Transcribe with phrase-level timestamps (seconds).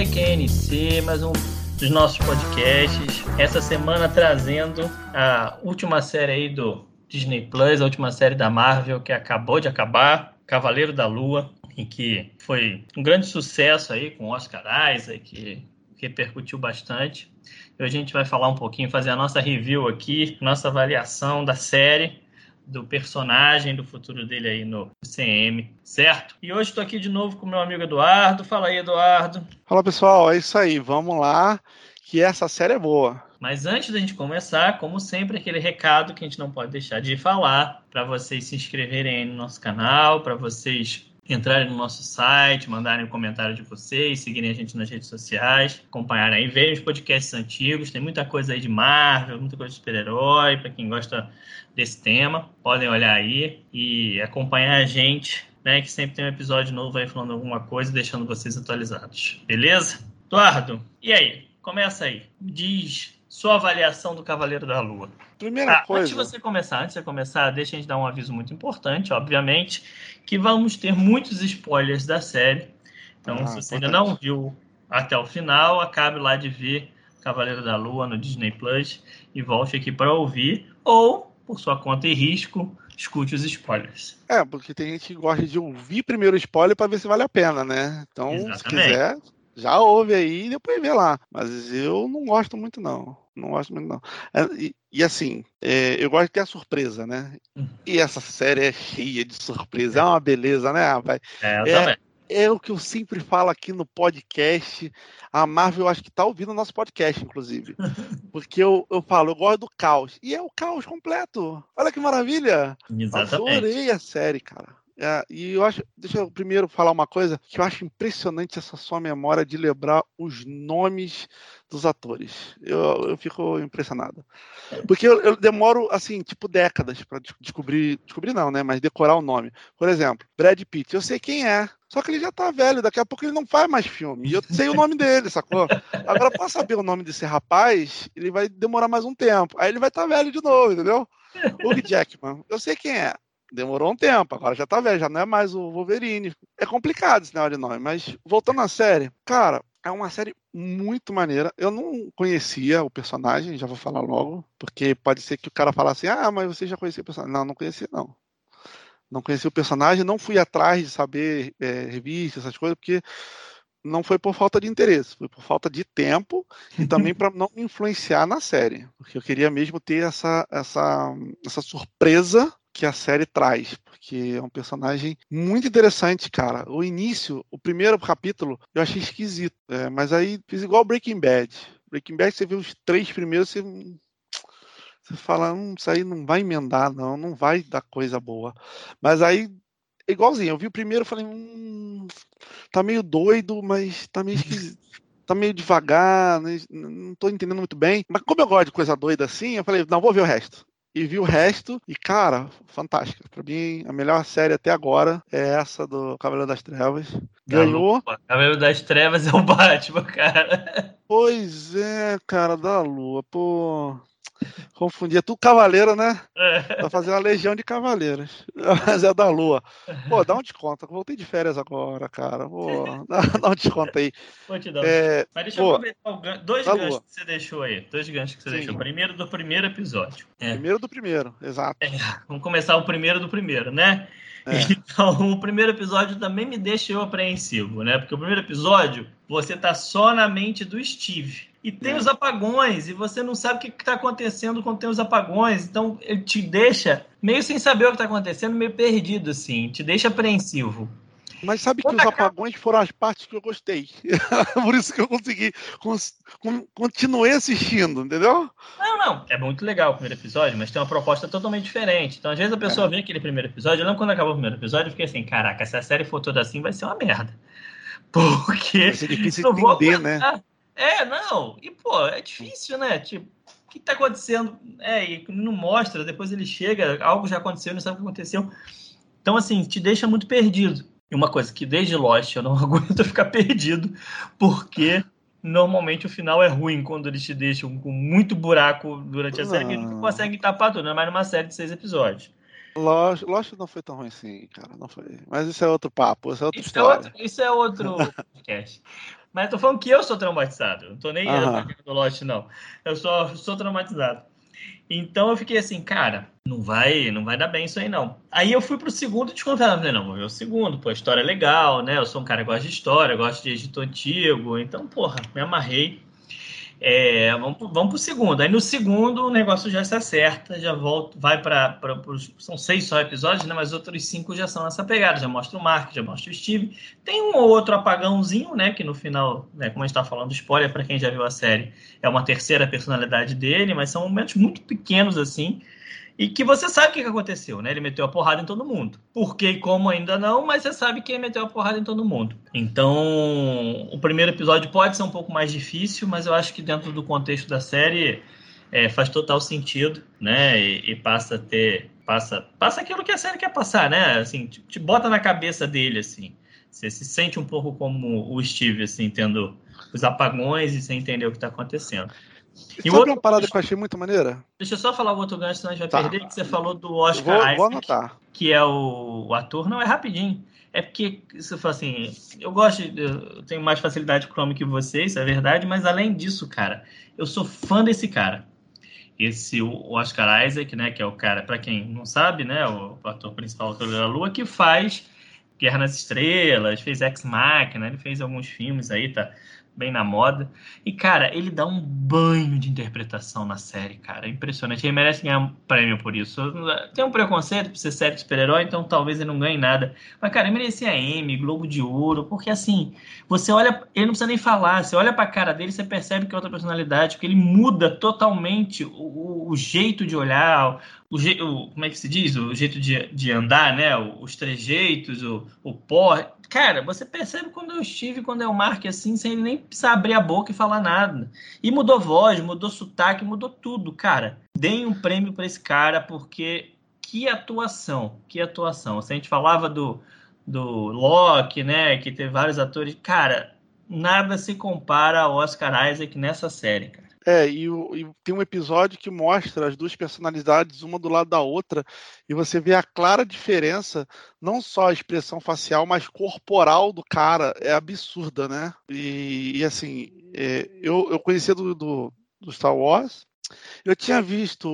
[0.00, 1.30] TQNC, mais um
[1.78, 3.22] dos nossos podcasts.
[3.38, 9.02] Essa semana trazendo a última série aí do Disney Plus, a última série da Marvel
[9.02, 14.28] que acabou de acabar, Cavaleiro da Lua, em que foi um grande sucesso aí com
[14.28, 14.62] Oscar
[14.96, 15.68] Isaac, que
[16.00, 17.30] repercutiu bastante.
[17.78, 21.54] Hoje a gente vai falar um pouquinho, fazer a nossa review aqui, nossa avaliação da
[21.54, 22.22] série
[22.70, 26.36] do personagem, do futuro dele aí no CM, certo?
[26.40, 28.44] E hoje estou aqui de novo com meu amigo Eduardo.
[28.44, 29.44] Fala aí, Eduardo.
[29.66, 31.58] Fala pessoal, é isso aí, vamos lá,
[32.04, 33.22] que essa série é boa.
[33.40, 37.00] Mas antes da gente começar, como sempre, aquele recado que a gente não pode deixar
[37.00, 42.02] de falar para vocês se inscreverem aí no nosso canal, para vocês entrarem no nosso
[42.02, 46.72] site, mandarem um comentário de vocês, seguirem a gente nas redes sociais, acompanharem aí, verem
[46.72, 50.88] os podcasts antigos, tem muita coisa aí de Marvel, muita coisa de super-herói, para quem
[50.88, 51.30] gosta
[51.74, 56.74] desse tema, podem olhar aí e acompanhar a gente, né, que sempre tem um episódio
[56.74, 59.42] novo aí falando alguma coisa, deixando vocês atualizados.
[59.46, 60.04] Beleza?
[60.26, 61.48] Eduardo, e aí?
[61.62, 62.22] Começa aí.
[62.40, 65.08] Diz sua avaliação do Cavaleiro da Lua.
[65.38, 66.02] Primeira ah, coisa.
[66.02, 69.12] Antes de você começar, antes de começar, deixa a gente dar um aviso muito importante,
[69.12, 69.84] obviamente,
[70.26, 72.68] que vamos ter muitos spoilers da série.
[73.20, 74.52] Então, Ah, se você ainda não viu
[74.90, 76.92] até o final, acabe lá de ver
[77.22, 79.00] Cavaleiro da Lua no Disney Plus
[79.32, 84.18] e volte aqui para ouvir, ou, por sua conta e risco, escute os spoilers.
[84.28, 87.22] É, porque tem gente que gosta de ouvir primeiro o spoiler pra ver se vale
[87.22, 88.04] a pena, né?
[88.10, 88.88] Então, se Exatamente.
[88.88, 89.16] quiser,
[89.60, 91.18] já ouve aí e depois vê lá.
[91.30, 93.16] Mas eu não gosto muito, não.
[93.36, 94.00] Não gosto muito, não.
[94.34, 97.36] É, E, e assim, é, eu gosto de ter a surpresa, né?
[97.56, 97.68] Hum.
[97.86, 100.00] E essa série é cheia de surpresa.
[100.00, 101.20] É uma beleza, né, rapaz?
[101.40, 101.72] É, eu É.
[101.80, 101.96] também.
[102.32, 104.92] É o que eu sempre falo aqui no podcast.
[105.32, 107.74] A Marvel, eu acho que tá ouvindo o nosso podcast, inclusive.
[108.32, 110.16] Porque eu, eu falo, eu gosto do caos.
[110.22, 111.60] E é o caos completo.
[111.76, 112.78] Olha que maravilha!
[112.88, 113.34] Exatamente.
[113.34, 114.76] Adorei a série, cara.
[115.02, 115.82] É, e eu acho.
[115.96, 120.04] Deixa eu primeiro falar uma coisa que eu acho impressionante essa sua memória de lembrar
[120.18, 121.26] os nomes
[121.70, 122.54] dos atores.
[122.60, 124.22] Eu, eu fico impressionado.
[124.86, 127.98] Porque eu, eu demoro, assim, tipo, décadas pra des- descobrir.
[128.04, 128.62] Descobrir não, né?
[128.62, 129.50] Mas decorar o nome.
[129.78, 131.66] Por exemplo, Brad Pitt, eu sei quem é.
[131.88, 134.28] Só que ele já tá velho, daqui a pouco ele não faz mais filme.
[134.28, 135.66] E eu sei o nome dele, sacou?
[136.06, 139.56] Agora, pra saber o nome desse rapaz, ele vai demorar mais um tempo.
[139.58, 141.08] Aí ele vai estar velho de novo, entendeu?
[141.64, 143.14] Hugh Jackman, eu sei quem é.
[143.52, 146.32] Demorou um tempo, agora já tá velho, já não é mais o Wolverine.
[146.58, 151.12] É complicado esse negócio de nome, mas voltando à série, cara, é uma série muito
[151.12, 151.52] maneira.
[151.56, 155.72] Eu não conhecia o personagem, já vou falar logo, porque pode ser que o cara
[155.72, 157.32] falasse assim: ah, mas você já conhecia o personagem.
[157.32, 158.14] Não, não conhecia, não.
[159.10, 163.02] Não conhecia o personagem, não fui atrás de saber é, revistas, essas coisas, porque
[163.82, 166.46] não foi por falta de interesse, foi por falta de tempo
[166.78, 171.12] e também para não me influenciar na série, porque eu queria mesmo ter essa, essa,
[171.44, 176.70] essa surpresa que a série traz, porque é um personagem muito interessante, cara.
[176.70, 181.54] O início, o primeiro capítulo, eu achei esquisito, é, mas aí fiz igual Breaking Bad.
[181.90, 183.62] Breaking Bad, você vê os três primeiros, você,
[185.02, 188.54] você fala, hum, isso aí não vai emendar, não, não vai dar coisa boa.
[189.00, 189.48] Mas aí,
[190.08, 192.06] igualzinho, eu vi o primeiro, falei, hum,
[192.70, 194.78] tá meio doido, mas tá meio esquisito.
[195.26, 198.04] Tá meio devagar, né, não tô entendendo muito bem.
[198.08, 200.66] Mas como eu gosto de coisa doida assim, eu falei, não, vou ver o resto.
[200.92, 203.28] E vi o resto, e cara, fantástica.
[203.30, 207.06] Pra mim, a melhor série até agora é essa do Cavaleiro das Trevas.
[207.46, 208.02] Ganhou.
[208.26, 210.96] Cavaleiro das Trevas é o Batman, cara.
[211.06, 213.22] Pois é, cara, da lua.
[213.22, 213.96] Pô,
[214.74, 216.20] confundia tudo cavaleiro, né?
[216.36, 216.80] É.
[216.82, 218.46] Vai fazer uma legião de cavaleiros.
[218.86, 219.62] Mas é da lua.
[220.08, 220.86] Pô, dá um desconto.
[220.86, 222.48] Voltei de férias agora, cara.
[222.48, 224.12] Pô, dá, dá um desconto aí.
[224.48, 227.00] Vou te dar É, Mas deixa eu Pô, aproveitar o gan- dois tá ganchos boa.
[227.02, 227.86] que você deixou aí.
[227.90, 228.56] Dois ganchos que você Sim.
[228.56, 228.76] deixou.
[228.76, 230.26] Primeiro do primeiro episódio.
[230.38, 231.78] É, primeiro do primeiro, exato.
[232.28, 234.08] vamos começar o primeiro do primeiro, né?
[234.46, 234.72] É.
[234.72, 237.98] Então, o primeiro episódio também me deixa eu apreensivo, né?
[237.98, 241.49] Porque o primeiro episódio, você tá só na mente do Steve.
[241.62, 241.96] E tem É.
[241.96, 245.64] os apagões, e você não sabe o que está acontecendo quando tem os apagões.
[245.66, 249.68] Então, ele te deixa meio sem saber o que está acontecendo, meio perdido, assim.
[249.68, 250.88] Te deixa apreensivo.
[251.42, 253.88] Mas sabe que os acaba- apagões foram as partes que eu gostei.
[254.62, 255.52] Por isso que eu consegui.
[255.80, 258.50] cons- con- continuei assistindo, entendeu?
[258.78, 259.24] Não, não.
[259.28, 262.18] É muito legal o primeiro episódio, mas tem uma proposta totalmente diferente.
[262.18, 263.80] Então, às vezes, a pessoa vê aquele primeiro episódio.
[263.82, 266.20] Eu lembro quando acabou o primeiro episódio, eu fiquei assim: caraca, se a série for
[266.20, 267.34] toda assim, vai ser uma merda.
[268.12, 268.78] Porque.
[268.78, 270.42] Vai ser difícil não vou entender, né?
[270.74, 271.56] É, não.
[271.60, 272.98] E, pô, é difícil, né?
[272.98, 273.26] Tipo,
[273.66, 274.58] o que tá acontecendo?
[274.80, 278.50] É, e não mostra, depois ele chega, algo já aconteceu, não sabe o que aconteceu.
[279.20, 280.84] Então, assim, te deixa muito perdido.
[281.10, 283.92] E uma coisa que desde Lost eu não aguento ficar perdido,
[284.38, 285.04] porque
[285.42, 289.66] normalmente o final é ruim quando eles te deixam com muito buraco durante a série,
[289.66, 290.00] que não Não.
[290.00, 292.30] conseguem tapar tudo, não é mais numa série de seis episódios.
[292.76, 294.70] Lost, Lost não foi tão ruim assim, cara.
[294.78, 295.18] Não foi.
[295.26, 297.96] Mas isso é outro papo, isso é outra Isso é outro, isso é outro
[298.32, 298.82] podcast.
[299.32, 300.90] Mas eu tô falando que eu sou traumatizado.
[300.90, 302.46] Não tô nem atacando do Lost, não.
[302.84, 304.22] Eu só sou traumatizado.
[304.88, 308.16] Então eu fiquei assim, cara, não vai, não vai dar bem isso aí, não.
[308.30, 309.78] Aí eu fui pro segundo desconfiado.
[309.78, 311.96] Falei, não, vou ver o segundo, pô, a história é legal, né?
[311.96, 314.58] Eu sou um cara que gosta de história, gosto de Egito Antigo.
[314.58, 316.02] Então, porra, me amarrei.
[316.82, 318.40] É, vamos, vamos pro segundo.
[318.40, 321.78] Aí no segundo o negócio já se acerta, já volta, vai para
[322.38, 323.54] são seis só episódios, né?
[323.54, 326.74] Mas outros cinco já são nessa pegada, já mostra o Mark, já mostra o Steve.
[327.04, 328.72] Tem um ou outro apagãozinho, né?
[328.72, 331.30] Que no final, né, como a gente tá falando, spoiler para quem já viu a
[331.30, 335.60] série, é uma terceira personalidade dele, mas são momentos muito pequenos assim.
[336.20, 337.70] E que você sabe o que aconteceu, né?
[337.70, 339.00] Ele meteu a porrada em todo mundo.
[339.10, 341.82] Por que e como ainda não, mas você sabe que ele meteu a porrada em
[341.82, 342.36] todo mundo.
[342.52, 346.92] Então, o primeiro episódio pode ser um pouco mais difícil, mas eu acho que dentro
[346.92, 348.22] do contexto da série
[348.70, 350.60] é, faz total sentido, né?
[350.60, 351.90] E, e passa a ter.
[352.04, 354.18] Passa, passa aquilo que a série quer passar, né?
[354.18, 356.34] Assim, te, te bota na cabeça dele, assim.
[356.70, 359.56] Você se sente um pouco como o Steve, assim, tendo
[359.90, 362.12] os apagões e sem entender o que está acontecendo.
[362.78, 364.42] E Sabe outro- uma parada que eu achei muito maneira?
[364.58, 366.08] Deixa eu só falar o outro gancho, senão a gente vai Tá.
[366.08, 368.16] perder, que você falou do Eu Oscar vou, Isaac, vou anotar.
[368.32, 370.42] que é o, o ator, não é rapidinho.
[370.72, 374.64] É porque, você fala assim, eu gosto, eu tenho mais facilidade com o Chrome que
[374.64, 376.84] vocês, é verdade, mas além disso, cara,
[377.18, 378.46] eu sou fã desse cara.
[379.18, 382.96] Esse, o Oscar Isaac, né, que é o cara, para quem não sabe, né, o
[383.04, 385.04] ator principal do da Lua, que faz
[385.58, 389.30] Guerra nas Estrelas, fez Ex Machina, ele fez alguns filmes aí, tá
[389.80, 390.50] bem na moda.
[390.86, 394.26] E, cara, ele dá um banho de interpretação na série, cara.
[394.26, 394.86] É impressionante.
[394.86, 396.40] Ele merece ganhar um prêmio por isso.
[396.94, 399.94] Tem um preconceito por ser série de super-herói, então talvez ele não ganhe nada.
[400.20, 402.94] Mas, cara, ele merecia M, Globo de Ouro, porque assim,
[403.28, 406.34] você olha, ele não precisa nem falar, você olha pra cara dele, você percebe que
[406.34, 410.80] é outra personalidade, porque ele muda totalmente o, o- o jeito de olhar,
[411.10, 412.36] o, o- como é que se diz?
[412.36, 413.96] O jeito de, de andar, né?
[413.96, 416.16] Os trejeitos, o, o pó.
[416.48, 420.20] Cara, você percebe quando eu estive, quando o Mark assim, sem nem precisar abrir a
[420.20, 421.30] boca e falar nada.
[421.62, 424.38] E mudou voz, mudou sotaque, mudou tudo, cara.
[424.56, 426.72] Deem um prêmio pra esse cara, porque
[427.02, 429.00] que atuação, que atuação.
[429.02, 430.00] Se a gente falava do,
[430.46, 433.56] do Loki, né, que teve vários atores, cara,
[433.88, 437.09] nada se compara ao Oscar Isaac nessa série, cara.
[437.26, 441.28] É, e, o- e tem um episódio que mostra as duas personalidades, uma do lado
[441.28, 441.84] da outra,
[442.28, 444.06] e você vê a clara diferença,
[444.40, 447.54] não só a expressão facial, mas corporal do cara.
[447.60, 448.72] É absurda, né?
[448.88, 453.26] E, e, assim, é, eu, eu conhecia do, do, do Star Wars,
[453.84, 454.68] eu tinha visto,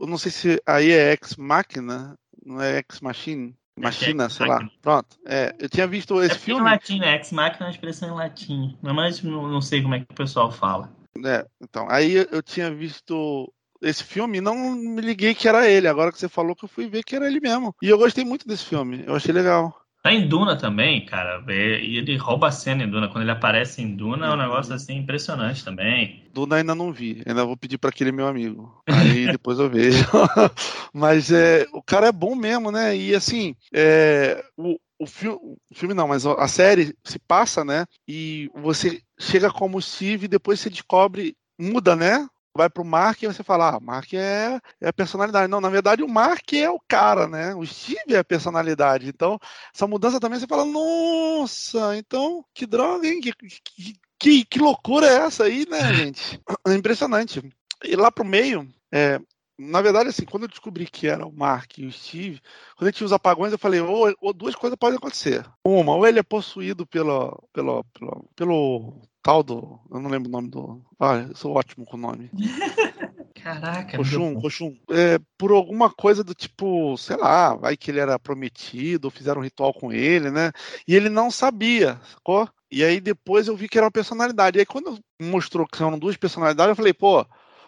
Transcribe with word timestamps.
eu 0.00 0.06
não 0.06 0.16
sei 0.16 0.30
se 0.30 0.62
aí 0.66 0.90
é 0.92 1.12
Ex 1.12 1.36
Machina, 1.36 2.16
não 2.44 2.60
é 2.60 2.78
Ex 2.78 3.00
Machine? 3.00 3.54
Machina, 3.78 4.24
Ex 4.24 4.34
sei 4.34 4.46
lá. 4.46 4.54
Machina. 4.54 4.72
Pronto. 4.80 5.16
É, 5.26 5.54
eu 5.58 5.68
tinha 5.68 5.86
visto 5.86 6.22
esse 6.22 6.36
é 6.36 6.38
filme. 6.38 6.60
em 6.60 6.64
latim, 6.64 6.98
né? 7.00 7.16
Ex 7.16 7.32
Machina 7.32 7.64
é 7.64 7.64
uma 7.64 7.70
expressão 7.70 8.08
em 8.08 8.14
latim. 8.14 8.78
Mas 8.80 9.22
não, 9.22 9.48
não 9.48 9.60
sei 9.60 9.82
como 9.82 9.94
é 9.94 10.00
que 10.00 10.06
o 10.10 10.14
pessoal 10.14 10.50
fala. 10.50 10.90
É, 11.24 11.46
então, 11.60 11.86
aí 11.90 12.26
eu- 12.30 12.42
tinha 12.42 12.72
visto 12.74 13.52
esse 13.80 14.04
filme 14.04 14.38
e 14.38 14.40
não 14.40 14.72
me 14.72 15.00
liguei 15.00 15.34
que 15.34 15.48
era 15.48 15.68
ele. 15.68 15.88
Agora 15.88 16.12
que 16.12 16.18
você 16.18 16.28
falou 16.28 16.54
que 16.54 16.64
eu 16.64 16.68
fui 16.68 16.88
ver 16.88 17.02
que 17.02 17.16
era 17.16 17.26
ele 17.26 17.40
mesmo. 17.40 17.74
E 17.82 17.88
eu 17.88 17.98
gostei 17.98 18.24
muito 18.24 18.46
desse 18.46 18.64
filme. 18.64 19.02
Eu 19.06 19.14
achei 19.16 19.32
legal. 19.32 19.74
Tá 20.02 20.12
em 20.12 20.26
Duna 20.26 20.56
também, 20.56 21.04
cara. 21.06 21.44
E 21.48 21.96
ele 21.98 22.16
rouba 22.16 22.48
a 22.48 22.50
cena 22.50 22.82
em 22.82 22.90
Duna. 22.90 23.08
Quando 23.08 23.22
ele 23.22 23.30
aparece 23.30 23.82
em 23.82 23.94
Duna, 23.94 24.26
é 24.26 24.28
um 24.30 24.32
Uhum. 24.32 24.38
negócio 24.38 24.74
assim 24.74 24.96
impressionante 24.96 25.64
também. 25.64 26.24
Duna 26.32 26.56
ainda 26.56 26.74
não 26.74 26.92
vi. 26.92 27.22
Ainda 27.24 27.44
vou 27.44 27.56
pedir 27.56 27.78
para 27.78 27.90
aquele 27.90 28.10
meu 28.10 28.26
amigo. 28.26 28.82
Aí 28.88 29.28
depois 29.38 29.58
eu 29.60 29.70
vejo. 29.70 30.04
mas 30.92 31.30
é, 31.30 31.66
o 31.72 31.82
cara 31.82 32.08
é 32.08 32.12
bom 32.12 32.34
mesmo, 32.34 32.72
né? 32.72 32.96
E 32.96 33.14
assim, 33.14 33.54
é, 33.72 34.42
o, 34.56 34.76
o, 34.98 35.06
filme, 35.06 35.38
o 35.70 35.74
filme 35.74 35.94
não, 35.94 36.08
mas 36.08 36.26
a 36.26 36.48
série 36.48 36.96
se 37.04 37.18
passa, 37.20 37.64
né? 37.64 37.86
E 38.08 38.50
você 38.56 39.00
chega 39.22 39.50
como 39.50 39.80
Steve 39.80 40.24
e 40.24 40.28
depois 40.28 40.60
você 40.60 40.68
descobre, 40.68 41.36
muda, 41.58 41.94
né? 41.96 42.26
Vai 42.54 42.68
pro 42.68 42.84
Mark 42.84 43.22
e 43.22 43.26
você 43.26 43.42
fala, 43.42 43.76
ah, 43.76 43.80
Mark 43.80 44.12
é, 44.12 44.60
é 44.80 44.88
a 44.88 44.92
personalidade. 44.92 45.50
Não, 45.50 45.60
na 45.60 45.70
verdade 45.70 46.02
o 46.02 46.08
Mark 46.08 46.52
é 46.52 46.68
o 46.68 46.78
cara, 46.86 47.26
né? 47.26 47.54
O 47.54 47.64
Steve 47.64 48.14
é 48.14 48.18
a 48.18 48.24
personalidade. 48.24 49.08
Então, 49.08 49.38
essa 49.74 49.86
mudança 49.86 50.20
também 50.20 50.38
você 50.38 50.46
fala, 50.46 50.66
nossa, 50.66 51.96
então, 51.96 52.44
que 52.52 52.66
droga, 52.66 53.06
hein? 53.06 53.20
Que, 53.20 53.32
que, 53.32 53.94
que, 54.18 54.44
que 54.44 54.58
loucura 54.58 55.06
é 55.06 55.14
essa 55.14 55.44
aí, 55.44 55.66
né, 55.68 55.80
gente? 55.94 56.40
É 56.66 56.74
impressionante. 56.74 57.42
E 57.82 57.96
lá 57.96 58.12
pro 58.12 58.24
meio, 58.24 58.68
é, 58.92 59.18
na 59.58 59.80
verdade, 59.80 60.08
assim, 60.08 60.24
quando 60.24 60.44
eu 60.44 60.48
descobri 60.48 60.86
que 60.86 61.06
era 61.06 61.26
o 61.26 61.32
Mark 61.32 61.78
e 61.78 61.86
o 61.86 61.92
Steve, 61.92 62.40
quando 62.76 62.88
a 62.88 62.90
gente 62.90 63.04
os 63.04 63.12
apagões, 63.12 63.52
eu 63.52 63.58
falei, 63.58 63.80
ou, 63.80 64.14
ou 64.20 64.32
duas 64.32 64.54
coisas 64.54 64.78
podem 64.78 64.96
acontecer. 64.96 65.44
Uma, 65.64 65.94
ou 65.94 66.06
ele 66.06 66.18
é 66.18 66.22
possuído 66.22 66.86
pelo, 66.86 67.42
pelo, 67.52 67.84
pelo, 67.84 68.28
pelo 68.34 69.02
tal 69.22 69.42
do. 69.42 69.78
Eu 69.90 70.00
não 70.00 70.10
lembro 70.10 70.28
o 70.28 70.32
nome 70.32 70.48
do. 70.48 70.84
Ah, 70.98 71.26
eu 71.28 71.36
sou 71.36 71.54
ótimo 71.54 71.84
com 71.84 71.96
o 71.96 72.00
nome. 72.00 72.30
Caraca, 73.42 73.96
Roxum, 73.96 74.34
Roxum. 74.38 74.76
É, 74.90 75.18
por 75.36 75.50
alguma 75.50 75.90
coisa 75.90 76.22
do 76.22 76.34
tipo, 76.34 76.96
sei 76.96 77.16
lá, 77.16 77.54
vai 77.54 77.76
que 77.76 77.90
ele 77.90 77.98
era 77.98 78.18
prometido, 78.18 79.10
fizeram 79.10 79.40
um 79.40 79.44
ritual 79.44 79.74
com 79.74 79.92
ele, 79.92 80.30
né? 80.30 80.52
E 80.86 80.94
ele 80.94 81.08
não 81.08 81.30
sabia, 81.30 82.00
sacou? 82.12 82.48
E 82.70 82.84
aí 82.84 83.00
depois 83.00 83.48
eu 83.48 83.56
vi 83.56 83.68
que 83.68 83.76
era 83.76 83.86
uma 83.86 83.90
personalidade. 83.90 84.58
E 84.58 84.60
aí 84.60 84.66
quando 84.66 84.98
mostrou 85.20 85.66
que 85.66 85.76
são 85.76 85.98
duas 85.98 86.16
personalidades, 86.16 86.70
eu 86.70 86.76
falei, 86.76 86.92
pô, 86.92 87.26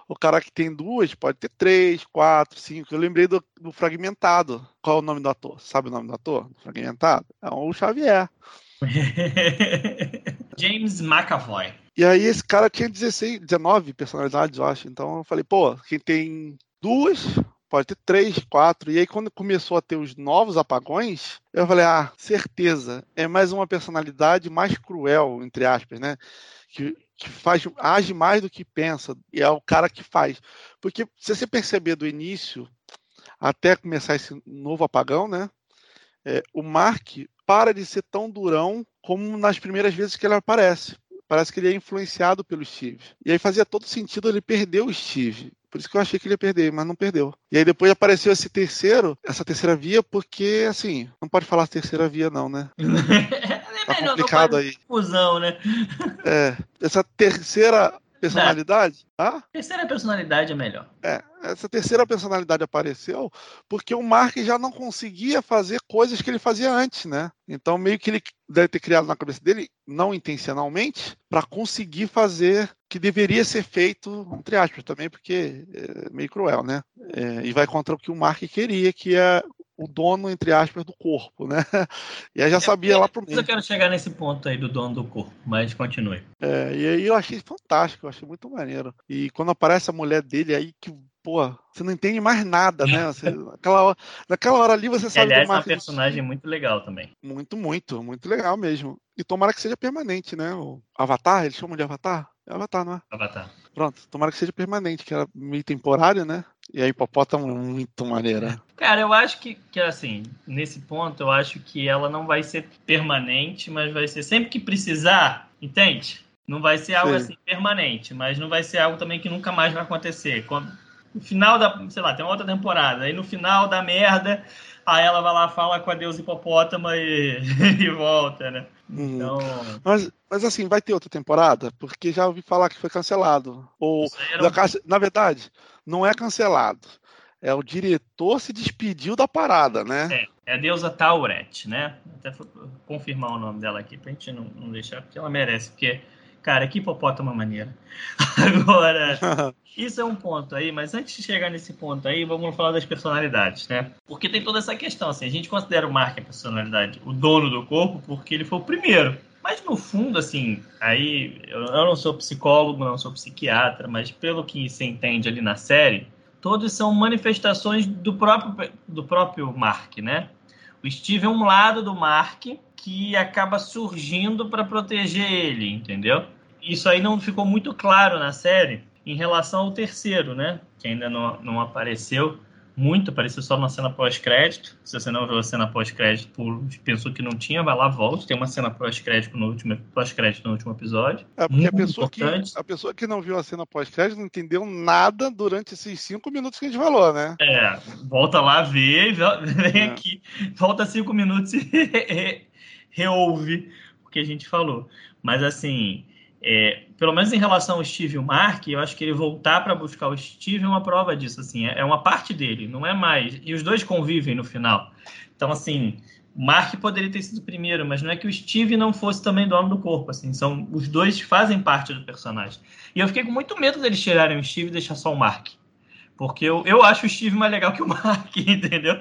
o 0.08 0.14
cara 0.14 0.40
que 0.40 0.52
tem 0.52 0.72
duas 0.72 1.14
pode 1.14 1.38
ter 1.38 1.50
três, 1.58 2.04
quatro, 2.04 2.58
cinco. 2.58 2.94
Eu 2.94 2.98
lembrei 2.98 3.26
do, 3.26 3.42
do 3.60 3.72
Fragmentado. 3.72 4.66
Qual 4.80 4.98
é 4.98 5.00
o 5.00 5.02
nome 5.02 5.20
do 5.20 5.28
ator? 5.28 5.60
Sabe 5.60 5.88
o 5.88 5.90
nome 5.90 6.06
do 6.06 6.14
ator? 6.14 6.48
do 6.48 6.60
Fragmentado? 6.60 7.26
É 7.42 7.48
o 7.52 7.72
Xavier. 7.72 8.28
James 10.58 11.00
McAvoy. 11.00 11.72
E 11.96 12.04
aí 12.04 12.24
esse 12.24 12.42
cara 12.42 12.68
tinha 12.68 12.88
16, 12.88 13.40
19 13.40 13.94
personalidades, 13.94 14.58
eu 14.58 14.64
acho. 14.64 14.88
Então 14.88 15.18
eu 15.18 15.24
falei, 15.24 15.44
pô, 15.44 15.76
quem 15.88 15.98
tem 15.98 16.58
duas, 16.80 17.20
pode 17.68 17.86
ter 17.86 17.96
três, 18.04 18.38
quatro. 18.50 18.90
E 18.90 18.98
aí 18.98 19.06
quando 19.06 19.30
começou 19.30 19.76
a 19.76 19.82
ter 19.82 19.96
os 19.96 20.16
novos 20.16 20.56
apagões, 20.56 21.40
eu 21.52 21.66
falei, 21.66 21.84
ah, 21.84 22.12
certeza, 22.16 23.04
é 23.14 23.28
mais 23.28 23.52
uma 23.52 23.66
personalidade 23.66 24.50
mais 24.50 24.76
cruel, 24.76 25.40
entre 25.42 25.64
aspas, 25.64 26.00
né? 26.00 26.16
Que, 26.68 26.96
que 27.16 27.28
faz, 27.28 27.62
age 27.78 28.12
mais 28.12 28.42
do 28.42 28.50
que 28.50 28.64
pensa. 28.64 29.16
E 29.32 29.40
é 29.40 29.48
o 29.48 29.60
cara 29.60 29.88
que 29.88 30.02
faz. 30.02 30.40
Porque 30.80 31.06
se 31.16 31.34
você 31.34 31.46
perceber 31.46 31.94
do 31.94 32.06
início 32.06 32.68
até 33.38 33.76
começar 33.76 34.16
esse 34.16 34.40
novo 34.44 34.82
apagão, 34.82 35.28
né? 35.28 35.48
É, 36.24 36.42
o 36.52 36.62
Mark 36.62 37.18
para 37.46 37.72
de 37.74 37.84
ser 37.84 38.02
tão 38.10 38.30
durão 38.30 38.84
como 39.02 39.36
nas 39.36 39.58
primeiras 39.58 39.94
vezes 39.94 40.16
que 40.16 40.26
ele 40.26 40.34
aparece 40.34 40.96
parece 41.28 41.52
que 41.52 41.60
ele 41.60 41.68
é 41.68 41.74
influenciado 41.74 42.44
pelo 42.44 42.64
Steve. 42.64 43.00
E 43.24 43.32
aí 43.32 43.38
fazia 43.38 43.64
todo 43.64 43.86
sentido 43.86 44.28
ele 44.28 44.40
perder 44.40 44.82
o 44.82 44.92
Steve. 44.92 45.52
Por 45.70 45.78
isso 45.78 45.90
que 45.90 45.96
eu 45.96 46.00
achei 46.00 46.20
que 46.20 46.28
ele 46.28 46.34
ia 46.34 46.38
perder, 46.38 46.70
mas 46.70 46.86
não 46.86 46.94
perdeu. 46.94 47.34
E 47.50 47.58
aí 47.58 47.64
depois 47.64 47.90
apareceu 47.90 48.32
esse 48.32 48.48
terceiro, 48.48 49.18
essa 49.24 49.44
terceira 49.44 49.74
via, 49.74 50.04
porque, 50.04 50.66
assim, 50.68 51.10
não 51.20 51.28
pode 51.28 51.46
falar 51.46 51.66
terceira 51.66 52.08
via, 52.08 52.30
não, 52.30 52.48
né? 52.48 52.70
tá 53.84 53.96
complicado 53.96 54.56
aí. 54.56 54.76
Fusão, 54.86 55.40
né? 55.40 55.58
É. 56.24 56.56
Essa 56.80 57.02
terceira 57.16 57.92
personalidade. 58.28 59.06
Ah? 59.18 59.42
Terceira 59.52 59.86
personalidade 59.86 60.52
é 60.52 60.54
melhor. 60.54 60.88
É, 61.02 61.22
essa 61.42 61.68
terceira 61.68 62.06
personalidade 62.06 62.62
apareceu 62.62 63.30
porque 63.68 63.94
o 63.94 64.02
Mark 64.02 64.36
já 64.38 64.58
não 64.58 64.72
conseguia 64.72 65.42
fazer 65.42 65.80
coisas 65.88 66.20
que 66.20 66.30
ele 66.30 66.38
fazia 66.38 66.72
antes, 66.72 67.04
né? 67.04 67.30
Então 67.46 67.76
meio 67.76 67.98
que 67.98 68.10
ele 68.10 68.22
deve 68.48 68.68
ter 68.68 68.80
criado 68.80 69.06
na 69.06 69.16
cabeça 69.16 69.40
dele, 69.42 69.68
não 69.86 70.14
intencionalmente, 70.14 71.16
para 71.28 71.42
conseguir 71.42 72.06
fazer 72.06 72.70
que 72.88 72.98
deveria 72.98 73.44
ser 73.44 73.62
feito, 73.62 74.26
entre 74.38 74.56
aspas, 74.56 74.84
também, 74.84 75.10
porque 75.10 75.66
é 75.72 76.10
meio 76.10 76.28
cruel, 76.28 76.62
né? 76.62 76.82
É, 77.12 77.44
e 77.44 77.52
vai 77.52 77.66
contra 77.66 77.94
o 77.94 77.98
que 77.98 78.10
o 78.10 78.16
Mark 78.16 78.38
queria, 78.40 78.92
que 78.92 79.16
é 79.16 79.42
o 79.76 79.88
dono, 79.88 80.30
entre 80.30 80.52
aspas, 80.52 80.84
do 80.84 80.94
corpo, 80.96 81.46
né? 81.46 81.56
E 82.34 82.42
aí 82.42 82.50
já 82.50 82.60
sabia 82.60 82.98
lá 82.98 83.08
pro 83.08 83.24
meio. 83.24 83.38
Eu 83.38 83.44
quero 83.44 83.62
chegar 83.62 83.88
nesse 83.88 84.10
ponto 84.10 84.48
aí 84.48 84.56
do 84.56 84.68
dono 84.68 84.94
do 84.94 85.04
corpo, 85.04 85.32
mas 85.46 85.72
continue. 85.74 86.22
É, 86.40 86.74
e 86.74 86.88
aí 86.88 87.06
eu 87.06 87.14
achei 87.14 87.40
fantástico, 87.40 88.06
eu 88.06 88.10
achei 88.10 88.26
muito 88.26 88.50
maneiro. 88.50 88.94
E 89.08 89.30
quando 89.30 89.50
aparece 89.50 89.90
a 89.90 89.92
mulher 89.92 90.22
dele 90.22 90.54
aí, 90.54 90.72
que, 90.80 90.92
pô, 91.22 91.48
você 91.72 91.84
não 91.84 91.92
entende 91.92 92.20
mais 92.20 92.44
nada, 92.44 92.86
né? 92.86 93.06
Você, 93.12 93.30
naquela, 93.30 93.82
hora, 93.82 93.98
naquela 94.28 94.58
hora 94.58 94.72
ali 94.72 94.88
você 94.88 95.08
sabe 95.08 95.32
Aliás, 95.32 95.48
é 95.48 95.52
um 95.52 95.62
personagem 95.62 96.22
muito 96.22 96.46
legal 96.48 96.84
também. 96.84 97.12
Muito, 97.22 97.56
muito, 97.56 98.02
muito 98.02 98.28
legal 98.28 98.56
mesmo. 98.56 98.98
E 99.16 99.22
tomara 99.22 99.52
que 99.52 99.60
seja 99.60 99.76
permanente, 99.76 100.34
né? 100.34 100.54
O 100.54 100.82
Avatar, 100.96 101.44
eles 101.44 101.56
chamam 101.56 101.76
de 101.76 101.82
Avatar? 101.82 102.28
É 102.46 102.54
Avatar, 102.54 102.84
não 102.84 102.94
é? 102.94 103.02
Avatar. 103.10 103.50
Pronto, 103.74 104.06
tomara 104.08 104.30
que 104.30 104.38
seja 104.38 104.52
permanente, 104.52 105.04
que 105.04 105.14
era 105.14 105.26
meio 105.34 105.64
temporário, 105.64 106.24
né? 106.24 106.44
E 106.72 106.82
a 106.82 106.88
hipopótamo 106.88 107.48
é 107.48 107.54
muito 107.54 108.04
maneira. 108.06 108.60
Cara, 108.76 109.00
eu 109.00 109.12
acho 109.12 109.38
que, 109.38 109.56
que, 109.70 109.80
assim, 109.80 110.24
nesse 110.46 110.80
ponto, 110.80 111.22
eu 111.22 111.30
acho 111.30 111.60
que 111.60 111.88
ela 111.88 112.08
não 112.08 112.26
vai 112.26 112.42
ser 112.42 112.68
permanente, 112.84 113.70
mas 113.70 113.92
vai 113.92 114.08
ser 114.08 114.22
sempre 114.22 114.50
que 114.50 114.58
precisar, 114.58 115.48
entende? 115.62 116.24
Não 116.46 116.60
vai 116.60 116.76
ser 116.76 116.94
algo 116.94 117.10
Sim. 117.12 117.16
assim 117.16 117.36
permanente, 117.46 118.12
mas 118.12 118.38
não 118.38 118.48
vai 118.48 118.62
ser 118.62 118.78
algo 118.78 118.98
também 118.98 119.20
que 119.20 119.28
nunca 119.28 119.52
mais 119.52 119.72
vai 119.72 119.82
acontecer. 119.82 120.44
Quando, 120.46 120.70
no 121.14 121.20
final 121.20 121.58
da, 121.58 121.80
sei 121.88 122.02
lá, 122.02 122.14
tem 122.14 122.24
uma 122.24 122.32
outra 122.32 122.46
temporada, 122.46 123.04
aí 123.04 123.12
no 123.12 123.22
final 123.22 123.68
da 123.68 123.80
merda, 123.80 124.44
aí 124.84 125.04
ela 125.04 125.20
vai 125.20 125.32
lá, 125.32 125.48
fala 125.48 125.78
com 125.78 125.90
a 125.90 125.94
deusa 125.94 126.20
hipopótama 126.20 126.96
e, 126.96 127.40
e 127.80 127.90
volta, 127.90 128.50
né? 128.50 128.66
Uhum. 128.90 129.16
Então... 129.16 129.38
Mas, 129.84 130.10
mas 130.28 130.44
assim, 130.44 130.68
vai 130.68 130.82
ter 130.82 130.92
outra 130.92 131.08
temporada? 131.08 131.70
Porque 131.78 132.12
já 132.12 132.26
ouvi 132.26 132.42
falar 132.42 132.68
que 132.68 132.78
foi 132.78 132.90
cancelado. 132.90 133.66
Ou, 133.78 134.04
um... 134.04 134.08
na 134.84 134.98
verdade, 134.98 135.50
não 135.86 136.04
é 136.04 136.12
cancelado. 136.12 136.86
É 137.44 137.52
o 137.52 137.62
diretor 137.62 138.40
se 138.40 138.54
despediu 138.54 139.14
da 139.14 139.28
parada, 139.28 139.84
né? 139.84 140.08
É, 140.10 140.52
é 140.52 140.54
a 140.54 140.56
deusa 140.56 140.88
Tauret, 140.88 141.68
né? 141.68 141.94
Até 142.18 142.34
confirmar 142.86 143.32
o 143.32 143.38
nome 143.38 143.60
dela 143.60 143.80
aqui 143.80 143.98
pra 143.98 144.10
gente 144.12 144.32
não, 144.32 144.44
não 144.56 144.72
deixar, 144.72 145.02
porque 145.02 145.18
ela 145.18 145.28
merece, 145.28 145.68
porque, 145.68 146.00
cara, 146.40 146.66
que 146.66 146.78
hipopótama 146.78 147.34
maneira. 147.34 147.76
Agora, 148.62 149.18
isso 149.76 150.00
é 150.00 150.04
um 150.04 150.14
ponto 150.14 150.56
aí, 150.56 150.72
mas 150.72 150.94
antes 150.94 151.14
de 151.18 151.22
chegar 151.22 151.50
nesse 151.50 151.74
ponto 151.74 152.08
aí, 152.08 152.24
vamos 152.24 152.56
falar 152.56 152.72
das 152.72 152.86
personalidades, 152.86 153.68
né? 153.68 153.90
Porque 154.06 154.26
tem 154.26 154.42
toda 154.42 154.58
essa 154.58 154.74
questão, 154.74 155.10
assim, 155.10 155.26
a 155.26 155.30
gente 155.30 155.50
considera 155.50 155.86
o 155.86 155.92
Mark 155.92 156.18
a 156.18 156.22
personalidade, 156.22 156.98
o 157.04 157.12
dono 157.12 157.50
do 157.50 157.66
corpo, 157.66 158.00
porque 158.06 158.34
ele 158.34 158.46
foi 158.46 158.58
o 158.58 158.62
primeiro. 158.62 159.18
Mas 159.42 159.62
no 159.62 159.76
fundo, 159.76 160.18
assim, 160.18 160.64
aí 160.80 161.42
eu 161.48 161.60
não 161.60 161.94
sou 161.94 162.14
psicólogo, 162.14 162.82
não 162.82 162.96
sou 162.96 163.12
psiquiatra, 163.12 163.86
mas 163.86 164.10
pelo 164.10 164.42
que 164.44 164.66
se 164.70 164.82
entende 164.82 165.28
ali 165.28 165.42
na 165.42 165.56
série, 165.56 166.06
todos 166.44 166.74
são 166.74 166.92
manifestações 166.92 167.86
do 167.86 168.12
próprio, 168.12 168.70
do 168.86 169.02
próprio 169.02 169.50
Mark, 169.56 169.96
né? 169.96 170.28
O 170.82 170.90
Steve 170.90 171.24
é 171.24 171.28
um 171.28 171.42
lado 171.42 171.82
do 171.82 171.94
Mark 171.94 172.44
que 172.76 173.16
acaba 173.16 173.58
surgindo 173.58 174.50
para 174.50 174.62
proteger 174.62 175.32
ele, 175.32 175.72
entendeu? 175.72 176.26
Isso 176.60 176.86
aí 176.86 177.00
não 177.00 177.18
ficou 177.18 177.46
muito 177.46 177.72
claro 177.72 178.18
na 178.18 178.30
série 178.30 178.84
em 179.06 179.16
relação 179.16 179.60
ao 179.60 179.72
terceiro, 179.72 180.34
né? 180.34 180.60
Que 180.78 180.88
ainda 180.88 181.08
não, 181.08 181.40
não 181.40 181.60
apareceu 181.62 182.38
muito, 182.76 183.10
apareceu 183.10 183.42
só 183.42 183.56
na 183.56 183.68
cena 183.68 183.88
pós-crédito. 183.88 184.76
Se 184.84 184.98
você 184.98 185.10
não 185.10 185.26
viu 185.26 185.38
a 185.38 185.42
cena 185.42 185.66
pós-crédito, 185.66 186.30
pensou 186.82 187.12
que 187.12 187.22
não 187.22 187.32
tinha, 187.32 187.62
vai 187.62 187.76
lá, 187.76 187.88
volte. 187.88 188.26
Tem 188.26 188.36
uma 188.36 188.46
cena 188.46 188.70
pós-crédito 188.70 189.36
no 189.36 189.48
último 189.48 189.76
pós-crédito 189.94 190.44
no 190.44 190.52
último 190.52 190.72
episódio. 190.72 191.26
É 191.36 191.46
porque 191.46 191.66
a 191.66 191.72
pessoa, 191.72 192.10
que, 192.10 192.22
a 192.22 192.64
pessoa 192.64 192.94
que 192.94 193.06
não 193.06 193.22
viu 193.22 193.38
a 193.38 193.42
cena 193.42 193.64
pós-crédito 193.64 194.18
não 194.18 194.26
entendeu 194.26 194.66
nada 194.66 195.30
durante 195.30 195.74
esses 195.74 196.00
cinco 196.00 196.30
minutos 196.30 196.58
que 196.58 196.66
a 196.66 196.68
gente 196.68 196.82
falou, 196.82 197.12
né? 197.12 197.36
É, 197.40 197.78
volta 198.04 198.40
lá, 198.40 198.62
vê, 198.62 199.12
vem 199.12 199.82
é. 199.82 199.84
aqui, 199.86 200.20
volta 200.56 200.84
cinco 200.84 201.12
minutos 201.12 201.52
e 201.54 202.42
reouve 202.90 203.70
o 204.04 204.10
que 204.10 204.18
a 204.18 204.24
gente 204.24 204.48
falou. 204.48 204.88
Mas 205.22 205.42
assim, 205.42 206.04
é, 206.42 206.83
pelo 206.96 207.12
menos 207.12 207.32
em 207.32 207.38
relação 207.38 207.76
ao 207.76 207.84
Steve 207.84 208.14
e 208.14 208.18
o 208.18 208.22
Mark, 208.22 208.68
eu 208.68 208.78
acho 208.78 208.96
que 208.96 209.04
ele 209.04 209.12
voltar 209.12 209.62
para 209.62 209.74
buscar 209.74 210.08
o 210.08 210.16
Steve 210.16 210.64
é 210.64 210.68
uma 210.68 210.82
prova 210.82 211.16
disso, 211.16 211.40
assim, 211.40 211.66
é, 211.66 211.80
é 211.80 211.84
uma 211.84 212.02
parte 212.02 212.32
dele, 212.32 212.68
não 212.68 212.86
é 212.86 212.94
mais. 212.94 213.40
E 213.44 213.52
os 213.52 213.62
dois 213.62 213.82
convivem 213.82 214.34
no 214.34 214.44
final. 214.44 214.92
Então, 215.34 215.50
assim, 215.50 215.98
o 216.34 216.44
Mark 216.44 216.74
poderia 216.80 217.10
ter 217.10 217.22
sido 217.22 217.38
o 217.38 217.42
primeiro, 217.42 217.84
mas 217.84 218.02
não 218.02 218.10
é 218.10 218.16
que 218.16 218.26
o 218.26 218.32
Steve 218.32 218.76
não 218.76 218.92
fosse 218.92 219.22
também 219.22 219.48
dono 219.48 219.68
do 219.68 219.78
corpo, 219.78 220.10
assim, 220.10 220.32
são 220.32 220.68
os 220.72 220.88
dois 220.88 221.20
fazem 221.20 221.60
parte 221.60 221.92
do 221.92 222.04
personagem. 222.04 222.60
E 222.94 223.00
eu 223.00 223.08
fiquei 223.08 223.24
com 223.24 223.32
muito 223.32 223.58
medo 223.58 223.80
deles 223.80 224.00
tirarem 224.00 224.38
o 224.38 224.44
Steve 224.44 224.68
e 224.68 224.72
deixar 224.72 224.94
só 224.94 225.12
o 225.12 225.16
Mark. 225.16 225.48
Porque 226.16 226.44
eu, 226.44 226.62
eu 226.64 226.82
acho 226.82 227.06
o 227.06 227.08
Steve 227.08 227.36
mais 227.36 227.50
legal 227.50 227.72
que 227.72 227.82
o 227.82 227.88
Mark, 227.88 228.34
entendeu? 228.38 229.00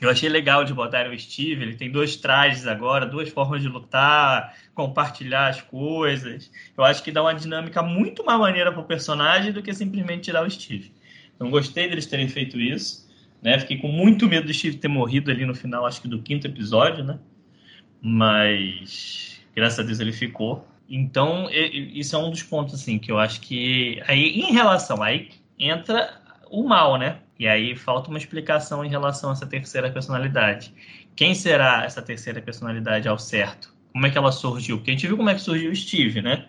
Eu 0.00 0.08
achei 0.08 0.28
legal 0.28 0.64
de 0.64 0.72
botar 0.72 1.08
o 1.10 1.18
Steve, 1.18 1.62
ele 1.62 1.74
tem 1.74 1.90
dois 1.90 2.14
trajes 2.14 2.68
agora, 2.68 3.04
duas 3.04 3.28
formas 3.30 3.60
de 3.60 3.68
lutar, 3.68 4.54
compartilhar 4.72 5.48
as 5.48 5.60
coisas. 5.60 6.50
Eu 6.76 6.84
acho 6.84 7.02
que 7.02 7.10
dá 7.10 7.20
uma 7.20 7.34
dinâmica 7.34 7.82
muito 7.82 8.24
mais 8.24 8.38
maneira 8.38 8.70
para 8.70 8.80
o 8.80 8.84
personagem 8.84 9.52
do 9.52 9.60
que 9.60 9.74
simplesmente 9.74 10.22
tirar 10.22 10.46
o 10.46 10.50
Steve. 10.50 10.92
Então 11.34 11.50
gostei 11.50 11.88
deles 11.88 12.06
terem 12.06 12.28
feito 12.28 12.60
isso, 12.60 13.08
né? 13.42 13.58
Fiquei 13.58 13.78
com 13.78 13.88
muito 13.88 14.28
medo 14.28 14.46
do 14.46 14.54
Steve 14.54 14.76
ter 14.76 14.88
morrido 14.88 15.32
ali 15.32 15.44
no 15.44 15.54
final, 15.54 15.84
acho 15.84 16.00
que 16.00 16.08
do 16.08 16.22
quinto 16.22 16.46
episódio, 16.46 17.02
né? 17.02 17.18
Mas 18.00 19.40
graças 19.54 19.80
a 19.80 19.82
Deus 19.82 19.98
ele 19.98 20.12
ficou. 20.12 20.64
Então, 20.88 21.48
isso 21.50 22.14
é 22.14 22.18
um 22.18 22.30
dos 22.30 22.42
pontos 22.42 22.74
assim 22.74 22.98
que 22.98 23.10
eu 23.10 23.18
acho 23.18 23.40
que 23.40 24.00
aí 24.06 24.40
em 24.40 24.52
relação 24.52 25.02
aí 25.02 25.30
entra 25.58 26.20
o 26.48 26.62
mal, 26.62 26.96
né? 26.96 27.18
E 27.38 27.46
aí 27.46 27.76
falta 27.76 28.10
uma 28.10 28.18
explicação 28.18 28.84
em 28.84 28.88
relação 28.88 29.30
a 29.30 29.32
essa 29.32 29.46
terceira 29.46 29.90
personalidade. 29.90 30.74
Quem 31.14 31.34
será 31.34 31.84
essa 31.84 32.02
terceira 32.02 32.42
personalidade 32.42 33.08
ao 33.08 33.18
certo? 33.18 33.72
Como 33.92 34.06
é 34.06 34.10
que 34.10 34.18
ela 34.18 34.32
surgiu? 34.32 34.78
Porque 34.78 34.90
a 34.90 34.94
gente 34.94 35.06
viu 35.06 35.16
como 35.16 35.30
é 35.30 35.34
que 35.34 35.40
surgiu 35.40 35.70
o 35.70 35.76
Steve, 35.76 36.20
né? 36.20 36.46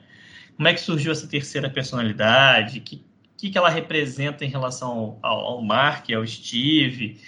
Como 0.56 0.68
é 0.68 0.74
que 0.74 0.82
surgiu 0.82 1.12
essa 1.12 1.28
terceira 1.28 1.70
personalidade? 1.70 2.80
O 2.80 2.82
que, 2.82 3.04
que, 3.38 3.50
que 3.50 3.58
ela 3.58 3.70
representa 3.70 4.44
em 4.44 4.50
relação 4.50 5.20
ao, 5.22 5.40
ao 5.40 5.62
Mark, 5.62 6.10
ao 6.12 6.26
Steve? 6.26 7.20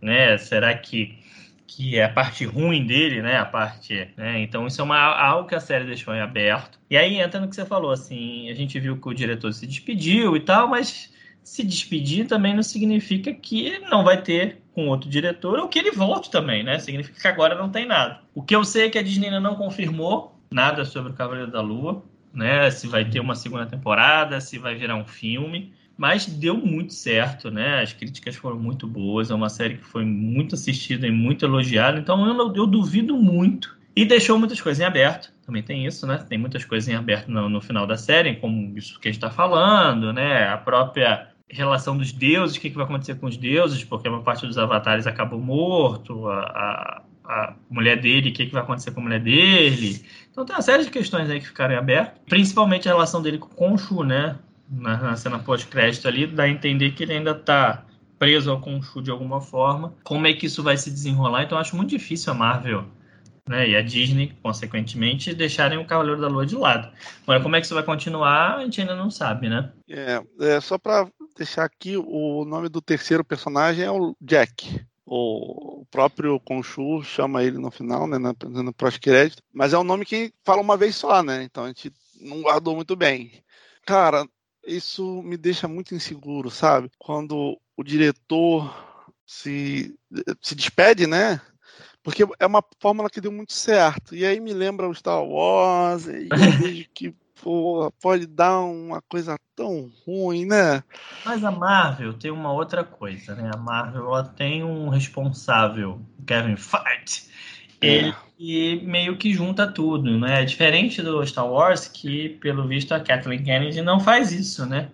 Né? 0.00 0.36
Será 0.38 0.74
que, 0.74 1.18
que 1.66 1.98
é 1.98 2.04
a 2.04 2.08
parte 2.08 2.44
ruim 2.44 2.86
dele, 2.86 3.22
né? 3.22 3.36
A 3.36 3.44
parte, 3.44 4.08
né? 4.16 4.40
Então 4.40 4.66
isso 4.66 4.80
é 4.80 4.84
uma, 4.84 4.98
algo 4.98 5.48
que 5.48 5.54
a 5.54 5.60
série 5.60 5.84
deixou 5.84 6.14
em 6.14 6.20
aberto. 6.20 6.80
E 6.88 6.96
aí 6.96 7.20
entra 7.20 7.38
no 7.38 7.48
que 7.48 7.54
você 7.54 7.66
falou, 7.66 7.92
assim, 7.92 8.50
a 8.50 8.54
gente 8.54 8.80
viu 8.80 9.00
que 9.00 9.08
o 9.08 9.14
diretor 9.14 9.52
se 9.52 9.66
despediu 9.66 10.36
e 10.36 10.40
tal, 10.40 10.68
mas 10.68 11.12
se 11.50 11.64
despedir 11.64 12.28
também 12.28 12.54
não 12.54 12.62
significa 12.62 13.34
que 13.34 13.80
não 13.90 14.04
vai 14.04 14.22
ter 14.22 14.58
com 14.72 14.86
outro 14.86 15.10
diretor 15.10 15.58
ou 15.58 15.66
que 15.66 15.80
ele 15.80 15.90
volte 15.90 16.30
também, 16.30 16.62
né? 16.62 16.78
Significa 16.78 17.20
que 17.20 17.26
agora 17.26 17.56
não 17.56 17.68
tem 17.68 17.84
nada. 17.84 18.20
O 18.32 18.40
que 18.40 18.54
eu 18.54 18.62
sei 18.62 18.86
é 18.86 18.88
que 18.88 18.96
a 18.96 19.02
Disney 19.02 19.26
ainda 19.26 19.40
não 19.40 19.56
confirmou 19.56 20.38
nada 20.48 20.84
sobre 20.84 21.10
o 21.10 21.14
Cavaleiro 21.16 21.50
da 21.50 21.60
Lua, 21.60 22.04
né? 22.32 22.70
Se 22.70 22.86
vai 22.86 23.04
ter 23.04 23.18
uma 23.18 23.34
segunda 23.34 23.66
temporada, 23.66 24.40
se 24.40 24.60
vai 24.60 24.76
virar 24.76 24.94
um 24.94 25.04
filme. 25.04 25.72
Mas 25.96 26.24
deu 26.24 26.56
muito 26.56 26.94
certo, 26.94 27.50
né? 27.50 27.82
As 27.82 27.92
críticas 27.92 28.36
foram 28.36 28.56
muito 28.60 28.86
boas. 28.86 29.28
É 29.32 29.34
uma 29.34 29.48
série 29.48 29.78
que 29.78 29.84
foi 29.84 30.04
muito 30.04 30.54
assistida 30.54 31.04
e 31.08 31.10
muito 31.10 31.44
elogiada. 31.44 31.98
Então 31.98 32.24
eu, 32.28 32.54
eu 32.54 32.66
duvido 32.66 33.16
muito. 33.16 33.76
E 33.96 34.04
deixou 34.04 34.38
muitas 34.38 34.60
coisas 34.60 34.80
em 34.80 34.86
aberto. 34.86 35.32
Também 35.44 35.64
tem 35.64 35.84
isso, 35.84 36.06
né? 36.06 36.24
Tem 36.28 36.38
muitas 36.38 36.64
coisas 36.64 36.88
em 36.88 36.94
aberto 36.94 37.28
no, 37.28 37.48
no 37.48 37.60
final 37.60 37.88
da 37.88 37.96
série, 37.96 38.36
como 38.36 38.78
isso 38.78 39.00
que 39.00 39.08
a 39.08 39.10
gente 39.10 39.18
está 39.18 39.30
falando, 39.30 40.12
né? 40.12 40.46
A 40.46 40.56
própria 40.56 41.29
relação 41.50 41.96
dos 41.96 42.12
deuses, 42.12 42.56
o 42.56 42.60
que, 42.60 42.70
que 42.70 42.76
vai 42.76 42.84
acontecer 42.84 43.16
com 43.16 43.26
os 43.26 43.36
deuses, 43.36 43.84
porque 43.84 44.08
uma 44.08 44.22
parte 44.22 44.46
dos 44.46 44.56
avatares 44.56 45.06
acabou 45.06 45.40
morto, 45.40 46.28
a, 46.28 46.40
a, 46.40 47.02
a 47.24 47.54
mulher 47.68 48.00
dele, 48.00 48.30
o 48.30 48.32
que, 48.32 48.46
que 48.46 48.52
vai 48.52 48.62
acontecer 48.62 48.92
com 48.92 49.00
a 49.00 49.04
mulher 49.04 49.20
dele. 49.20 50.04
Então 50.30 50.44
tem 50.44 50.54
uma 50.54 50.62
série 50.62 50.84
de 50.84 50.90
questões 50.90 51.28
aí 51.28 51.40
que 51.40 51.46
ficaram 51.46 51.76
abertas, 51.76 52.20
principalmente 52.28 52.88
a 52.88 52.92
relação 52.92 53.20
dele 53.20 53.38
com 53.38 53.48
o 53.48 53.54
Khonshu, 53.54 54.04
né? 54.04 54.36
Na, 54.70 54.96
na 54.98 55.16
cena 55.16 55.38
pós-crédito 55.40 56.06
ali, 56.06 56.28
dá 56.28 56.44
a 56.44 56.48
entender 56.48 56.92
que 56.92 57.02
ele 57.02 57.14
ainda 57.14 57.32
está 57.32 57.84
preso 58.18 58.50
ao 58.50 58.60
Khonshu 58.60 59.02
de 59.02 59.10
alguma 59.10 59.40
forma. 59.40 59.94
Como 60.04 60.26
é 60.26 60.32
que 60.32 60.46
isso 60.46 60.62
vai 60.62 60.76
se 60.76 60.90
desenrolar? 60.90 61.42
Então 61.42 61.58
acho 61.58 61.74
muito 61.74 61.90
difícil 61.90 62.32
a 62.32 62.36
Marvel 62.36 62.84
né, 63.48 63.68
e 63.68 63.74
a 63.74 63.82
Disney, 63.82 64.32
consequentemente, 64.42 65.34
deixarem 65.34 65.76
o 65.76 65.84
Cavaleiro 65.84 66.20
da 66.20 66.28
Lua 66.28 66.46
de 66.46 66.54
lado. 66.54 66.88
Agora, 67.24 67.40
como 67.40 67.56
é 67.56 67.60
que 67.60 67.66
isso 67.66 67.74
vai 67.74 67.82
continuar, 67.82 68.58
a 68.58 68.62
gente 68.62 68.80
ainda 68.80 68.94
não 68.94 69.10
sabe, 69.10 69.48
né? 69.48 69.72
É, 69.88 70.22
é 70.38 70.60
só 70.60 70.78
para 70.78 71.08
deixar 71.40 71.64
aqui, 71.64 71.96
o 71.96 72.44
nome 72.44 72.68
do 72.68 72.82
terceiro 72.82 73.24
personagem 73.24 73.84
é 73.84 73.90
o 73.90 74.14
Jack. 74.20 74.84
O 75.06 75.86
próprio 75.90 76.38
Conchu 76.38 77.02
chama 77.02 77.42
ele 77.42 77.56
no 77.56 77.70
final, 77.70 78.06
né, 78.06 78.18
no 78.18 78.72
pós-crédito, 78.74 79.42
mas 79.52 79.72
é 79.72 79.78
um 79.78 79.84
nome 79.84 80.04
que 80.04 80.32
fala 80.44 80.60
uma 80.60 80.76
vez 80.76 80.94
só, 80.94 81.22
né? 81.22 81.42
Então 81.42 81.64
a 81.64 81.68
gente 81.68 81.92
não 82.20 82.42
guardou 82.42 82.76
muito 82.76 82.94
bem. 82.94 83.42
Cara, 83.86 84.28
isso 84.66 85.22
me 85.22 85.38
deixa 85.38 85.66
muito 85.66 85.94
inseguro, 85.94 86.50
sabe? 86.50 86.90
Quando 86.98 87.58
o 87.74 87.82
diretor 87.82 88.70
se, 89.26 89.98
se 90.42 90.54
despede, 90.54 91.06
né? 91.06 91.40
Porque 92.02 92.24
é 92.38 92.46
uma 92.46 92.64
fórmula 92.80 93.10
que 93.10 93.20
deu 93.20 93.32
muito 93.32 93.52
certo. 93.52 94.14
E 94.14 94.24
aí 94.24 94.40
me 94.40 94.52
lembra 94.52 94.88
o 94.88 94.94
Star 94.94 95.22
Wars, 95.22 96.06
e 96.06 96.28
eu 96.30 96.36
vejo 96.60 96.86
que 96.94 97.14
pô, 97.42 97.92
pode 98.00 98.26
dar 98.26 98.60
uma 98.60 99.02
coisa 99.02 99.38
tão 99.56 99.90
ruim, 100.06 100.46
né? 100.46 100.82
Mas 101.24 101.44
a 101.44 101.50
Marvel 101.50 102.14
tem 102.14 102.30
uma 102.30 102.52
outra 102.52 102.84
coisa, 102.84 103.34
né? 103.34 103.50
A 103.52 103.56
Marvel 103.56 104.06
ela 104.06 104.24
tem 104.24 104.62
um 104.62 104.88
responsável, 104.88 106.00
Kevin 106.26 106.56
Feige. 106.56 107.30
Ele 107.82 108.14
é. 108.38 108.86
meio 108.86 109.16
que 109.16 109.32
junta 109.32 109.66
tudo, 109.66 110.18
né? 110.18 110.42
É 110.42 110.44
diferente 110.44 111.02
do 111.02 111.24
Star 111.26 111.46
Wars, 111.46 111.88
que, 111.88 112.30
pelo 112.40 112.68
visto, 112.68 112.92
a 112.92 113.00
Kathleen 113.00 113.42
Kennedy 113.42 113.80
não 113.80 113.98
faz 113.98 114.32
isso, 114.32 114.66
né? 114.66 114.90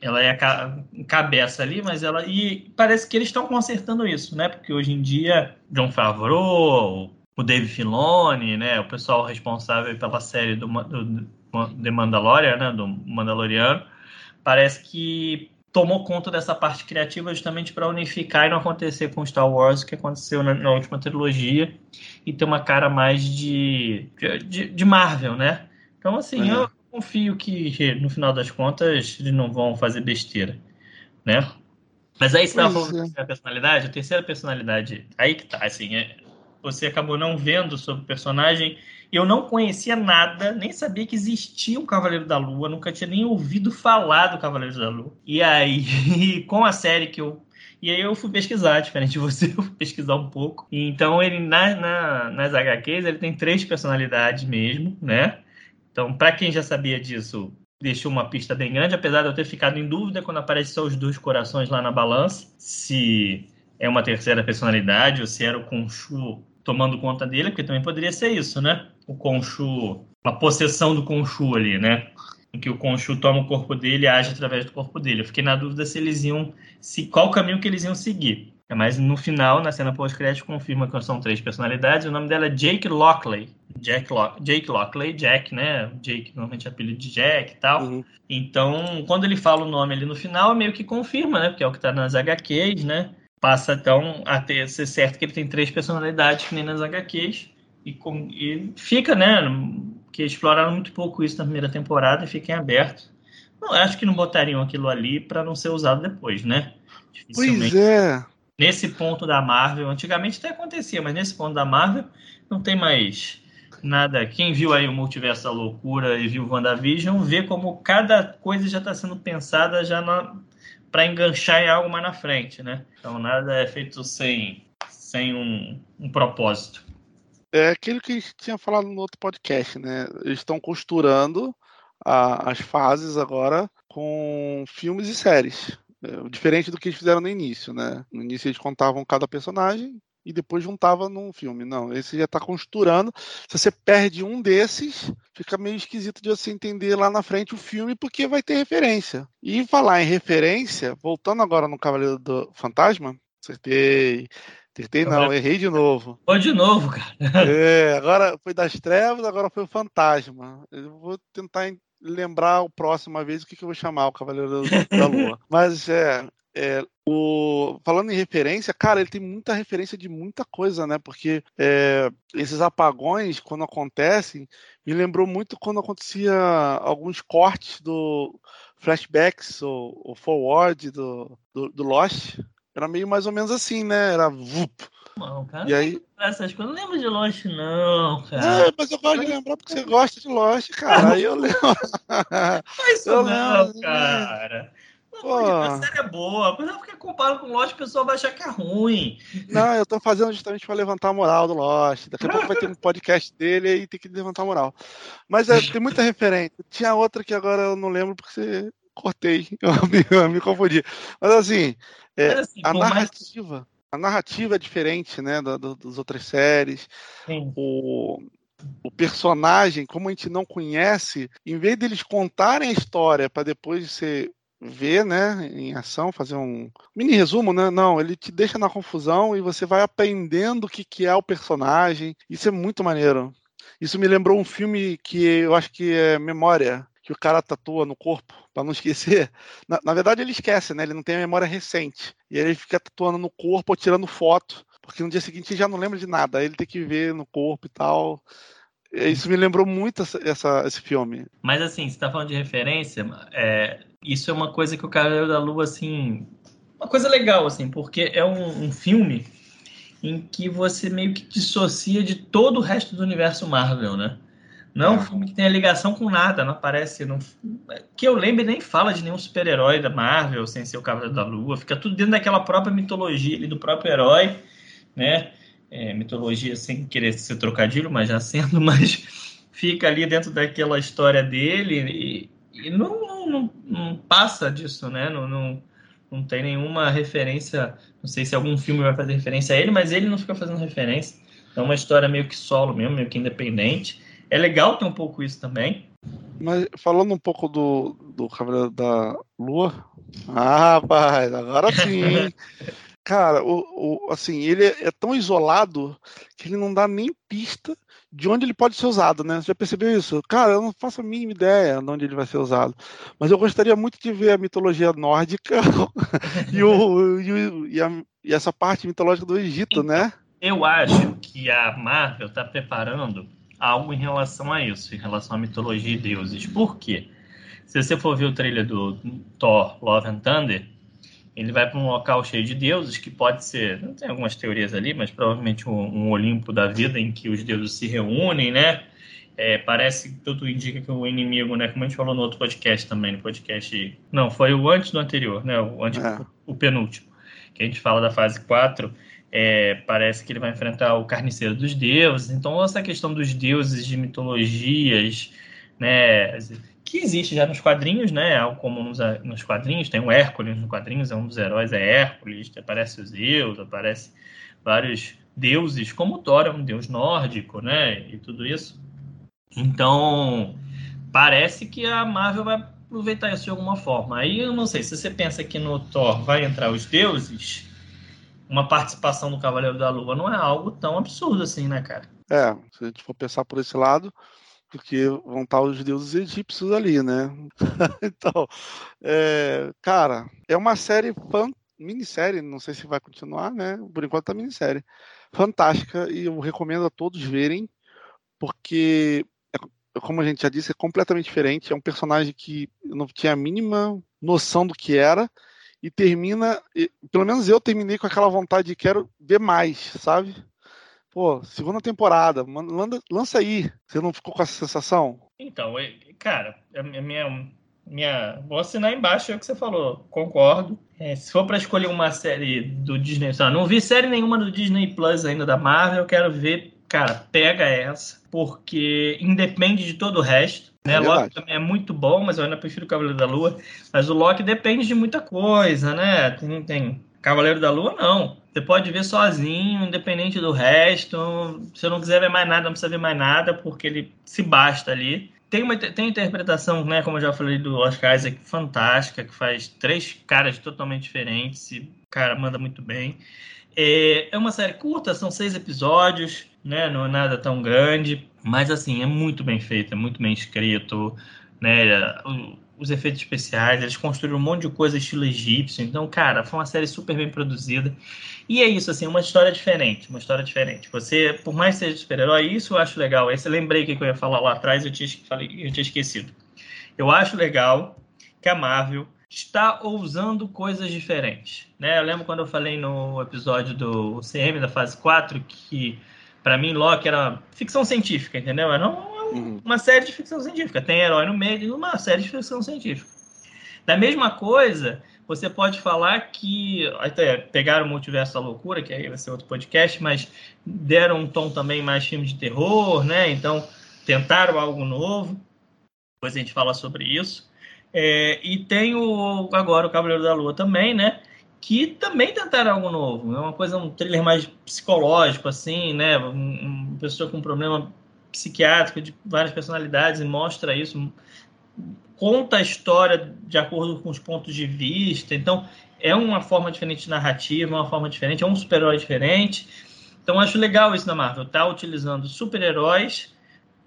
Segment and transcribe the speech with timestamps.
[0.00, 2.24] Ela é a cabeça ali, mas ela.
[2.26, 4.48] E parece que eles estão consertando isso, né?
[4.48, 8.80] Porque hoje em dia, John Favreau, o Dave Filoni, né?
[8.80, 11.28] O pessoal responsável pela série do, do, do
[11.82, 12.72] The Mandalorian, né?
[12.72, 13.82] Do Mandaloriano,
[14.42, 19.50] parece que tomou conta dessa parte criativa justamente para unificar e não acontecer com Star
[19.50, 21.76] Wars o que aconteceu na, na, última trilogia
[22.24, 24.08] e ter uma cara mais de,
[24.46, 25.66] de, de Marvel, né?
[25.98, 26.60] Então, assim, uhum.
[26.60, 30.56] eu confio que no final das contas eles não vão fazer besteira,
[31.24, 31.44] né?
[32.20, 33.08] Mas aí você estava falando é.
[33.08, 36.16] da terceira personalidade, a terceira personalidade, aí que tá, assim, é,
[36.62, 38.78] você acabou não vendo sobre o personagem.
[39.10, 43.24] Eu não conhecia nada, nem sabia que existia o Cavaleiro da Lua, nunca tinha nem
[43.24, 45.12] ouvido falar do Cavaleiro da Lua.
[45.26, 47.42] E aí, com a série que eu
[47.82, 50.66] e aí eu fui pesquisar, diferente de você, eu fui pesquisar um pouco.
[50.70, 55.40] Então ele na, na, nas HQs ele tem três personalidades mesmo, né?
[55.94, 59.44] Então, para quem já sabia disso, deixou uma pista bem grande, apesar de eu ter
[59.44, 63.48] ficado em dúvida quando apareceu os dois corações lá na balança, se
[63.78, 68.10] é uma terceira personalidade ou se era o Conchu tomando conta dele, porque também poderia
[68.10, 68.88] ser isso, né?
[69.06, 72.10] O Conchu, a possessão do Conchu ali, né?
[72.52, 75.20] Em que o Conchu toma o corpo dele e age através do corpo dele.
[75.20, 78.52] Eu fiquei na dúvida se eles iam, se qual caminho que eles iam seguir.
[78.72, 82.06] Mas no final, na cena pós-crédito, confirma que são três personalidades.
[82.06, 83.50] O nome dela é Jake Lockley.
[83.78, 85.90] Jack Lock, Jake Lockley, Jack, né?
[86.00, 87.84] Jake normalmente é apelido de Jack e tal.
[87.84, 88.04] Uhum.
[88.28, 91.48] Então, quando ele fala o nome ali no final, meio que confirma, né?
[91.50, 93.10] Porque é o que tá nas HQs, né?
[93.38, 97.50] Passa então a ter, ser certo que ele tem três personalidades, que nem nas HQs.
[97.84, 99.42] E, com, e fica, né?
[100.10, 103.12] Que exploraram muito pouco isso na primeira temporada e fiquem abertos.
[103.60, 106.72] Não, acho que não botariam aquilo ali para não ser usado depois, né?
[107.34, 108.24] Pois é
[108.58, 112.04] nesse ponto da Marvel, antigamente até acontecia, mas nesse ponto da Marvel
[112.48, 113.42] não tem mais
[113.82, 114.26] nada.
[114.26, 118.78] Quem viu aí o Multiverso da Loucura e viu WandaVision, vê como cada coisa já
[118.78, 120.02] está sendo pensada já
[120.90, 122.84] para enganchar em algo mais na frente, né?
[122.98, 126.84] Então nada é feito sem, sem um, um propósito.
[127.52, 130.08] É aquilo que a gente tinha falado no outro podcast, né?
[130.24, 131.54] Eles estão costurando
[132.04, 135.78] a, as fases agora com filmes e séries.
[136.04, 138.04] É, diferente do que eles fizeram no início, né?
[138.12, 141.64] No início eles contavam cada personagem e depois juntava num filme.
[141.64, 143.12] Não, esse já está costurando.
[143.48, 147.58] Se você perde um desses, fica meio esquisito de você entender lá na frente o
[147.58, 149.28] filme, porque vai ter referência.
[149.42, 154.28] E falar em referência, voltando agora no Cavaleiro do Fantasma, acertei.
[154.76, 156.18] Acertei não, errei de novo.
[156.24, 157.48] Foi de novo, cara.
[157.48, 160.64] É, agora foi das trevas, agora foi o fantasma.
[160.72, 161.68] Eu vou tentar
[162.04, 165.40] lembrar o próxima vez o que, que eu vou chamar o Cavaleiro da Lua.
[165.48, 170.86] Mas é, é, o, falando em referência, cara, ele tem muita referência de muita coisa,
[170.86, 170.98] né?
[170.98, 174.48] Porque é, esses apagões, quando acontecem,
[174.86, 176.32] me lembrou muito quando acontecia
[176.80, 178.38] alguns cortes do
[178.78, 182.38] flashbacks ou, ou forward do, do, do, Lost.
[182.74, 184.12] Era meio mais ou menos assim, né?
[184.12, 184.84] Era vup,
[185.18, 185.68] não, cara.
[185.68, 186.02] E aí...
[186.18, 188.68] Essas coisas não lembro de Lost, não, cara.
[188.68, 191.12] É, mas eu gosto de lembrar porque você gosta de Lost, cara.
[191.12, 191.58] Aí eu lembro.
[192.92, 194.72] Isso eu não, lembro, cara.
[195.20, 195.36] Pô.
[195.38, 196.56] A série é boa.
[196.58, 199.18] Mas é porque comparo com Lost, o pessoal vai achar que é ruim.
[199.48, 202.08] Não, eu tô fazendo justamente para levantar a moral do Lost.
[202.08, 204.74] Daqui a pouco vai ter um podcast dele e tem que levantar a moral.
[205.28, 206.64] Mas é, tem muita referência.
[206.70, 209.48] Tinha outra que agora eu não lembro porque você cortei.
[209.60, 210.82] Eu me, eu me confundi.
[211.20, 211.74] Mas assim,
[212.16, 213.66] é, assim a narrativa.
[213.94, 216.88] A narrativa é diferente, né, da, da, das outras séries.
[217.56, 218.20] O,
[218.82, 223.90] o personagem, como a gente não conhece, em vez deles contarem a história para depois
[223.90, 224.30] você
[224.60, 227.70] ver, né, em ação, fazer um mini resumo, né?
[227.70, 231.22] Não, ele te deixa na confusão e você vai aprendendo o que, que é o
[231.22, 232.16] personagem.
[232.28, 233.32] Isso é muito maneiro.
[233.80, 237.84] Isso me lembrou um filme que eu acho que é Memória, que o cara tatua
[237.86, 239.30] no corpo para não esquecer.
[239.68, 240.84] Na, na, verdade, ele esquece, né?
[240.84, 242.14] Ele não tem memória recente.
[242.30, 245.68] E ele fica tatuando no corpo ou tirando foto, porque no dia seguinte ele já
[245.68, 246.38] não lembra de nada.
[246.38, 248.22] Aí ele tem que ver no corpo e tal.
[248.92, 251.26] Isso me lembrou muito essa, essa, esse filme.
[251.42, 255.26] Mas assim, você tá falando de referência, é, isso é uma coisa que o Cavaleiro
[255.26, 256.28] da Lua, assim.
[256.78, 259.26] Uma coisa legal, assim, porque é um, um filme
[260.02, 264.18] em que você meio que dissocia de todo o resto do universo Marvel, né?
[264.74, 267.04] Não é um filme que tenha ligação com nada, não aparece.
[267.04, 267.20] Não...
[267.96, 271.24] Que eu lembre, nem fala de nenhum super-herói da Marvel sem ser o Cavaleiro da
[271.24, 271.56] Lua.
[271.56, 274.36] Fica tudo dentro daquela própria mitologia ali do próprio herói,
[274.96, 275.30] né?
[275.70, 281.22] É, mitologia sem querer ser trocadilho, mas já sendo, mas fica ali dentro daquela história
[281.22, 285.08] dele e, e não, não, não, passa disso, né?
[285.08, 285.62] Não, não,
[286.10, 287.74] não tem nenhuma referência.
[288.02, 290.58] Não sei se algum filme vai fazer referência a ele, mas ele não fica fazendo
[290.58, 291.16] referência.
[291.54, 294.02] É uma história meio que solo mesmo, meio que independente.
[294.34, 295.86] É legal ter um pouco isso também.
[296.40, 299.72] Mas falando um pouco do, do Cavaleiro da Lua.
[300.26, 302.02] Ah, rapaz, agora sim.
[303.04, 305.96] Cara, o, o, assim, ele é tão isolado
[306.36, 307.76] que ele não dá nem pista
[308.12, 309.36] de onde ele pode ser usado, né?
[309.36, 310.20] Você já percebeu isso?
[310.28, 312.74] Cara, eu não faço a mínima ideia de onde ele vai ser usado.
[313.20, 315.60] Mas eu gostaria muito de ver a mitologia nórdica
[316.52, 317.88] e, o, e, e, a,
[318.24, 320.12] e, essa parte mitológica do Egito, então, né?
[320.40, 323.28] Eu acho que a Marvel está preparando
[323.64, 326.46] algo em relação a isso, em relação à mitologia e deuses.
[326.46, 327.08] Por quê?
[327.66, 328.98] Se você for ver o trailer do
[329.38, 330.66] Thor Love and Thunder,
[331.36, 334.72] ele vai para um local cheio de deuses, que pode ser, não tem algumas teorias
[334.72, 338.84] ali, mas provavelmente um, um Olimpo da vida em que os deuses se reúnem, né?
[339.36, 341.66] É, parece tudo indica que o inimigo, né?
[341.66, 343.98] Como a gente falou no outro podcast também, no podcast.
[344.12, 345.60] Não, foi o antes do anterior, né?
[345.60, 346.20] O, antes, é.
[346.46, 347.08] o penúltimo,
[347.52, 348.94] que a gente fala da fase 4.
[349.36, 352.30] É, parece que ele vai enfrentar o carniceiro dos deuses.
[352.30, 355.32] Então, essa questão dos deuses de mitologias,
[355.76, 356.38] né?
[356.84, 358.34] que existe já nos quadrinhos, né?
[358.34, 359.88] É algo nos, nos quadrinhos.
[359.88, 362.52] Tem o Hércules nos quadrinhos, é um dos heróis, é Hércules.
[362.56, 364.12] Aparece os Zeus, aparece
[364.64, 368.08] vários deuses, como Thor é um deus nórdico, né?
[368.08, 368.80] E tudo isso.
[369.56, 370.54] Então,
[371.12, 374.18] parece que a Marvel vai aproveitar isso de alguma forma.
[374.18, 377.68] Aí eu não sei, se você pensa que no Thor vai entrar os deuses,
[378.48, 382.08] uma participação do Cavaleiro da Lua não é algo tão absurdo assim, né, cara?
[382.30, 384.12] É, se a gente for pensar por esse lado,
[384.70, 387.30] porque vão estar os deuses egípcios ali, né?
[388.02, 388.46] então,
[389.02, 393.78] é, cara, é uma série fan, minissérie, não sei se vai continuar, né?
[393.92, 394.84] Por enquanto tá minissérie.
[395.32, 397.68] Fantástica e eu recomendo a todos verem,
[398.38, 401.72] porque, é, como a gente já disse, é completamente diferente.
[401.72, 405.30] É um personagem que eu não tinha a mínima noção do que era
[405.84, 406.62] e termina,
[407.12, 410.34] pelo menos eu terminei com aquela vontade de quero ver mais, sabe?
[411.12, 413.70] Pô, segunda temporada, manda, lança aí.
[413.86, 415.20] Você não ficou com essa sensação?
[415.38, 415.74] Então,
[416.18, 417.50] cara, a minha,
[417.86, 418.42] minha.
[418.48, 420.78] Vou assinar embaixo é o que você falou, concordo.
[420.98, 424.94] É, se for para escolher uma série do Disney, não vi série nenhuma do Disney
[424.94, 430.22] Plus ainda da Marvel, eu quero ver, cara, pega essa, porque independe de todo o
[430.22, 430.72] resto.
[430.86, 430.94] Né?
[430.94, 433.56] É Loki também é muito bom, mas eu ainda prefiro o Cavaleiro da Lua.
[433.90, 436.30] Mas o Loki depende de muita coisa, né?
[436.32, 438.36] Tem, tem Cavaleiro da Lua, não.
[438.52, 441.62] Você pode ver sozinho, independente do resto.
[441.74, 444.92] Se não quiser ver mais nada, não precisa ver mais nada, porque ele se basta
[444.92, 445.32] ali.
[445.48, 449.68] Tem uma tem interpretação, né, como eu já falei, do Oscar Isaac, fantástica, que faz
[449.68, 453.16] três caras totalmente diferentes e, cara, manda muito bem.
[453.76, 458.70] É, é uma série curta, são seis episódios, né, não é nada tão grande, mas,
[458.70, 461.16] assim, é muito bem feito, é muito bem escrito,
[461.60, 461.84] né,
[462.78, 465.84] os efeitos especiais, eles construíram um monte de coisa estilo egípcio.
[465.84, 467.94] Então, cara, foi uma série super bem produzida.
[468.48, 470.88] E é isso, assim, uma história diferente, uma história diferente.
[470.90, 473.30] Você, por mais que seja super-herói, isso eu acho legal.
[473.30, 476.32] Esse eu lembrei que eu ia falar lá atrás, eu tinha, falei, eu tinha esquecido.
[476.98, 477.98] Eu acho legal
[478.42, 481.66] que a Marvel está ousando coisas diferentes.
[481.78, 481.98] Né?
[481.98, 485.98] Eu lembro quando eu falei no episódio do CM da fase 4 que,
[486.44, 488.70] para mim, Loki era ficção científica, entendeu?
[488.70, 489.60] Era um uhum.
[489.64, 490.80] uma série de ficção científica.
[490.80, 493.10] Tem herói no meio de uma série de ficção científica.
[493.86, 496.86] Da mesma coisa, você pode falar que.
[497.00, 500.30] Até pegaram o Multiverso da Loucura, que aí vai ser outro podcast, mas
[500.64, 503.30] deram um tom também mais filme de terror, né?
[503.30, 503.66] Então,
[504.06, 505.40] tentaram algo novo.
[506.16, 507.50] Depois a gente fala sobre isso.
[507.92, 511.20] É, e tem o, agora o Cavaleiro da Lua também, né?
[511.66, 513.34] Que também tentaram algo novo.
[513.34, 516.18] É uma coisa, um thriller mais psicológico, assim, né?
[516.18, 517.90] Um, uma pessoa com um problema
[518.30, 521.10] psiquiátrico de várias personalidades e mostra isso,
[522.16, 525.34] conta a história de acordo com os pontos de vista.
[525.34, 525.66] Então,
[525.98, 529.66] é uma forma diferente de narrativa, uma forma diferente, é um super-herói diferente.
[530.22, 533.34] Então, acho legal isso na Marvel, tá utilizando super-heróis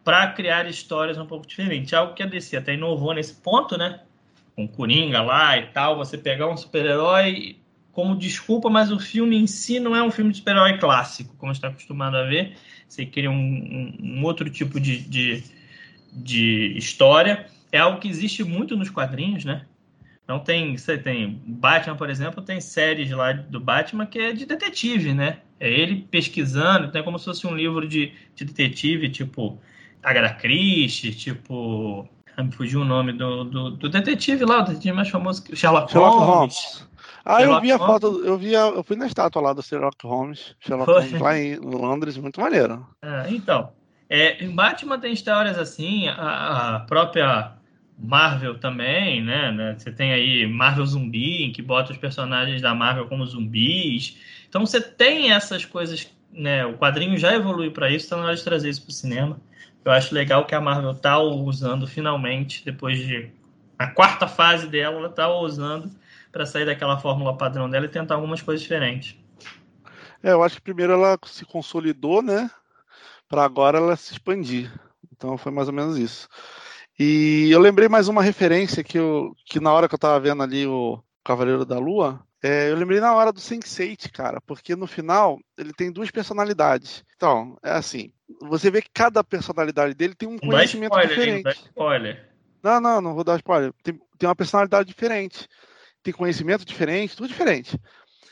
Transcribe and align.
para 0.04 0.26
criar 0.32 0.68
histórias 0.68 1.20
um 1.20 1.28
pouco 1.28 1.46
diferentes. 1.46 1.94
Algo 1.94 2.16
que 2.16 2.24
a 2.24 2.26
DC 2.26 2.58
até 2.58 2.74
inovou 2.74 3.14
nesse 3.14 3.36
ponto, 3.36 3.78
né? 3.78 4.00
Com 4.56 4.68
Coringa 4.68 5.22
lá 5.22 5.56
e 5.60 5.68
tal, 5.68 5.96
você 5.96 6.18
pegar 6.18 6.48
um 6.48 6.58
super-herói 6.58 7.60
como 7.98 8.16
desculpa, 8.16 8.70
mas 8.70 8.92
o 8.92 9.00
filme 9.00 9.36
em 9.36 9.48
si 9.48 9.80
não 9.80 9.96
é 9.96 10.04
um 10.04 10.12
filme 10.12 10.32
de 10.32 10.38
super-herói 10.38 10.78
clássico, 10.78 11.36
como 11.36 11.52
está 11.52 11.70
acostumado 11.70 12.16
a 12.16 12.26
ver. 12.26 12.56
Você 12.88 13.08
cria 13.08 13.32
um, 13.32 13.34
um, 13.34 13.98
um 14.00 14.24
outro 14.24 14.48
tipo 14.52 14.80
de, 14.80 15.00
de, 15.00 15.44
de, 16.14 16.78
história. 16.78 17.48
É 17.72 17.80
algo 17.80 18.00
que 18.00 18.08
existe 18.08 18.44
muito 18.44 18.78
nos 18.78 18.92
quadrinhos, 18.92 19.44
né? 19.46 19.66
Então 20.24 20.38
tem, 20.38 20.78
você 20.78 20.96
tem 20.96 21.42
Batman, 21.44 21.96
por 21.96 22.08
exemplo, 22.08 22.44
tem 22.44 22.62
séries 22.62 23.10
lá 23.10 23.34
do 23.34 23.60
Batman 23.60 24.06
que 24.06 24.20
é 24.20 24.32
de 24.32 24.46
detetive, 24.46 25.16
né? 25.16 25.40
É 25.60 25.68
ele 25.68 26.08
pesquisando, 26.12 26.92
tem 26.92 27.04
como 27.04 27.18
se 27.18 27.26
fosse 27.26 27.48
um 27.48 27.56
livro 27.56 27.88
de, 27.88 28.14
de 28.36 28.46
detetive, 28.46 29.10
tipo 29.10 29.60
Agatha 30.04 30.36
Christie, 30.36 31.16
tipo 31.16 32.08
me 32.44 32.52
fugiu 32.52 32.82
o 32.82 32.86
nome 32.86 33.14
do, 33.14 33.44
do, 33.44 33.72
do, 33.72 33.90
detetive 33.90 34.46
lá, 34.46 34.60
o 34.60 34.66
detetive 34.66 34.94
mais 34.94 35.10
famoso, 35.10 35.44
Sherlock, 35.56 35.92
Sherlock 35.92 36.18
Holmes. 36.18 36.56
Holmes. 36.56 36.88
Ah, 37.26 37.40
Sherlock 37.40 37.56
eu 37.56 37.62
vi 37.62 37.72
a 37.72 37.78
Holmes. 37.78 37.94
foto, 37.94 38.26
eu 38.26 38.38
vi 38.38 38.56
a, 38.56 38.60
eu 38.68 38.84
fui 38.84 38.96
na 38.96 39.08
estátua 39.08 39.42
lá 39.42 39.54
do 39.54 39.62
Sherlock 39.62 40.06
Holmes, 40.06 40.56
Sherlock 40.60 40.92
Holmes 40.92 41.20
lá 41.20 41.38
em 41.38 41.56
Londres, 41.58 42.18
muito 42.18 42.40
maneiro. 42.40 42.88
Ah, 43.02 43.26
então, 43.30 43.72
é, 44.10 44.44
em 44.44 44.54
Batman 44.54 45.00
tem 45.00 45.14
histórias 45.14 45.58
assim, 45.58 46.08
a, 46.08 46.76
a, 46.76 46.80
própria 46.82 47.54
Marvel 47.98 48.60
também, 48.60 49.22
né, 49.24 49.52
né? 49.52 49.76
Você 49.78 49.92
tem 49.92 50.14
aí 50.14 50.48
Marvel 50.48 50.86
Zumbi, 50.86 51.44
em 51.44 51.52
que 51.52 51.62
bota 51.62 51.92
os 51.92 51.98
personagens 51.98 52.62
da 52.62 52.74
Marvel 52.74 53.08
como 53.08 53.26
zumbis. 53.26 54.18
Então 54.48 54.66
você 54.66 54.80
tem 54.80 55.32
essas 55.32 55.66
coisas, 55.66 56.08
né? 56.32 56.66
O 56.66 56.78
quadrinho 56.78 57.18
já 57.18 57.34
evolui 57.34 57.72
para 57.72 57.90
isso, 57.90 58.06
então 58.06 58.20
na 58.20 58.26
hora 58.26 58.36
de 58.36 58.44
trazer 58.44 58.70
isso 58.70 58.84
para 58.84 58.90
o 58.90 58.94
cinema. 58.94 59.40
Eu 59.84 59.92
acho 59.92 60.14
legal 60.14 60.46
que 60.46 60.54
a 60.54 60.62
Marvel 60.62 60.94
tá 60.94 61.18
usando 61.20 61.88
finalmente, 61.88 62.64
depois 62.64 63.00
de 63.00 63.30
a 63.78 63.88
quarta 63.88 64.28
fase 64.28 64.68
dela, 64.68 64.98
ela 64.98 65.10
tá 65.10 65.30
usando 65.30 65.90
para 66.32 66.46
sair 66.46 66.66
daquela 66.66 66.98
fórmula 66.98 67.38
padrão 67.38 67.70
dela 67.70 67.86
e 67.86 67.90
tentar 67.90 68.16
algumas 68.16 68.42
coisas 68.42 68.62
diferentes. 68.62 69.18
É, 70.22 70.32
eu 70.32 70.44
acho 70.44 70.56
que 70.56 70.62
primeiro 70.62 70.94
ela 70.94 71.18
se 71.26 71.46
consolidou, 71.46 72.22
né? 72.22 72.50
Para 73.28 73.44
agora 73.44 73.78
ela 73.78 73.96
se 73.96 74.14
expandir. 74.14 74.72
Então 75.12 75.38
foi 75.38 75.52
mais 75.52 75.68
ou 75.68 75.74
menos 75.74 75.98
isso. 75.98 76.28
E 77.00 77.50
eu 77.52 77.60
lembrei 77.60 77.88
mais 77.88 78.08
uma 78.08 78.24
referência 78.24 78.84
que, 78.84 78.98
eu, 78.98 79.36
que 79.46 79.60
na 79.60 79.72
hora 79.72 79.88
que 79.88 79.94
eu 79.94 80.00
tava 80.00 80.20
vendo 80.20 80.42
ali 80.42 80.66
o 80.66 81.00
Cavaleiro 81.24 81.64
da 81.64 81.78
Lua, 81.78 82.20
é, 82.42 82.72
eu 82.72 82.76
lembrei 82.76 83.00
na 83.00 83.14
hora 83.14 83.32
do 83.32 83.40
Sense8, 83.40 84.12
cara, 84.12 84.42
porque 84.42 84.76
no 84.76 84.88
final 84.88 85.40
ele 85.58 85.74
tem 85.74 85.92
duas 85.92 86.10
personalidades. 86.10 87.04
Então, 87.16 87.58
é 87.64 87.72
assim, 87.72 88.12
você 88.42 88.70
vê 88.72 88.82
que 88.82 88.90
cada 88.94 89.24
personalidade 89.24 89.94
dele 89.94 90.16
tem 90.16 90.28
um 90.28 90.38
conhecimento 90.38 90.94
spoiler, 90.94 91.10
diferente. 91.10 91.44
Não, 91.44 91.52
spoiler. 91.52 92.30
não, 92.64 92.82
não, 92.82 93.02
não 93.02 93.16
vou 93.16 93.24
dar 93.24 93.38
spoiler. 93.38 93.74
Tem, 93.84 94.00
tem 94.18 94.30
uma 94.30 94.36
personalidade 94.36 94.88
diferente, 94.88 95.48
tem 96.08 96.14
conhecimento 96.14 96.64
diferente, 96.64 97.16
tudo 97.18 97.28
diferente. 97.28 97.78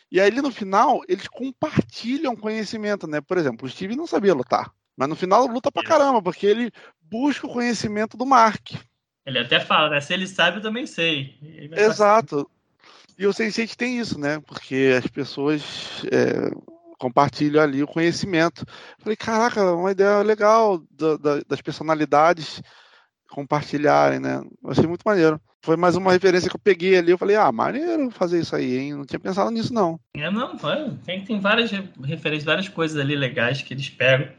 E 0.10 0.22
aí 0.22 0.32
no 0.32 0.50
final 0.50 1.02
eles 1.10 1.28
compartilham 1.28 2.36
conhecimento, 2.36 3.06
né? 3.06 3.20
Por 3.20 3.38
exemplo, 3.38 3.68
o 3.68 3.70
Steve 3.70 3.98
não 3.98 4.08
sabia 4.08 4.34
lutar, 4.34 4.72
mas 4.96 5.10
no 5.10 5.16
final 5.16 5.46
luta 5.46 5.70
pra 5.70 5.84
caramba, 5.84 6.22
porque 6.22 6.46
ele 6.48 6.72
busca 7.02 7.46
o 7.46 7.52
conhecimento 7.52 8.16
do 8.16 8.26
Mark. 8.26 8.72
Ele 9.26 9.40
até 9.40 9.60
fala, 9.60 9.90
né? 9.90 10.00
Se 10.00 10.14
ele 10.14 10.28
sabe, 10.28 10.58
eu 10.58 10.62
também 10.62 10.86
sei. 10.86 11.38
Exato. 11.76 12.50
E 13.18 13.28
o 13.28 13.32
Sense8 13.32 13.76
tem 13.76 14.00
isso, 14.00 14.20
né? 14.20 14.40
Porque 14.40 14.94
as 14.98 15.08
pessoas 15.08 16.04
é, 16.12 16.52
compartilham 16.98 17.62
ali 17.62 17.84
o 17.84 17.88
conhecimento. 17.88 18.66
Falei, 19.00 19.18
caraca, 19.18 19.74
uma 19.74 19.92
ideia 19.92 20.22
legal 20.22 20.82
da, 20.92 21.18
da, 21.18 21.42
das 21.48 21.62
personalidades 21.62 22.62
compartilharem, 23.36 24.18
né? 24.18 24.42
Eu 24.64 24.72
achei 24.72 24.88
muito 24.88 25.04
maneiro. 25.04 25.40
Foi 25.62 25.76
mais 25.76 25.98
uma 25.98 26.14
referência 26.14 26.50
que 26.50 26.56
eu 26.56 26.62
peguei 26.64 26.98
ali. 26.98 27.12
Eu 27.12 27.18
falei, 27.18 27.36
ah, 27.36 27.52
maneiro 27.52 28.10
fazer 28.10 28.40
isso 28.40 28.56
aí, 28.56 28.78
hein? 28.78 28.94
Não 28.94 29.06
tinha 29.06 29.20
pensado 29.20 29.52
nisso, 29.52 29.74
não. 29.74 30.00
É, 30.16 30.32
não, 30.32 30.56
tem, 31.06 31.26
tem 31.26 31.40
várias 31.40 31.70
referências, 31.70 32.46
várias 32.46 32.70
coisas 32.70 32.98
ali 32.98 33.14
legais 33.14 33.62
que 33.62 33.74
eles 33.74 33.90
pegam. 33.90 34.30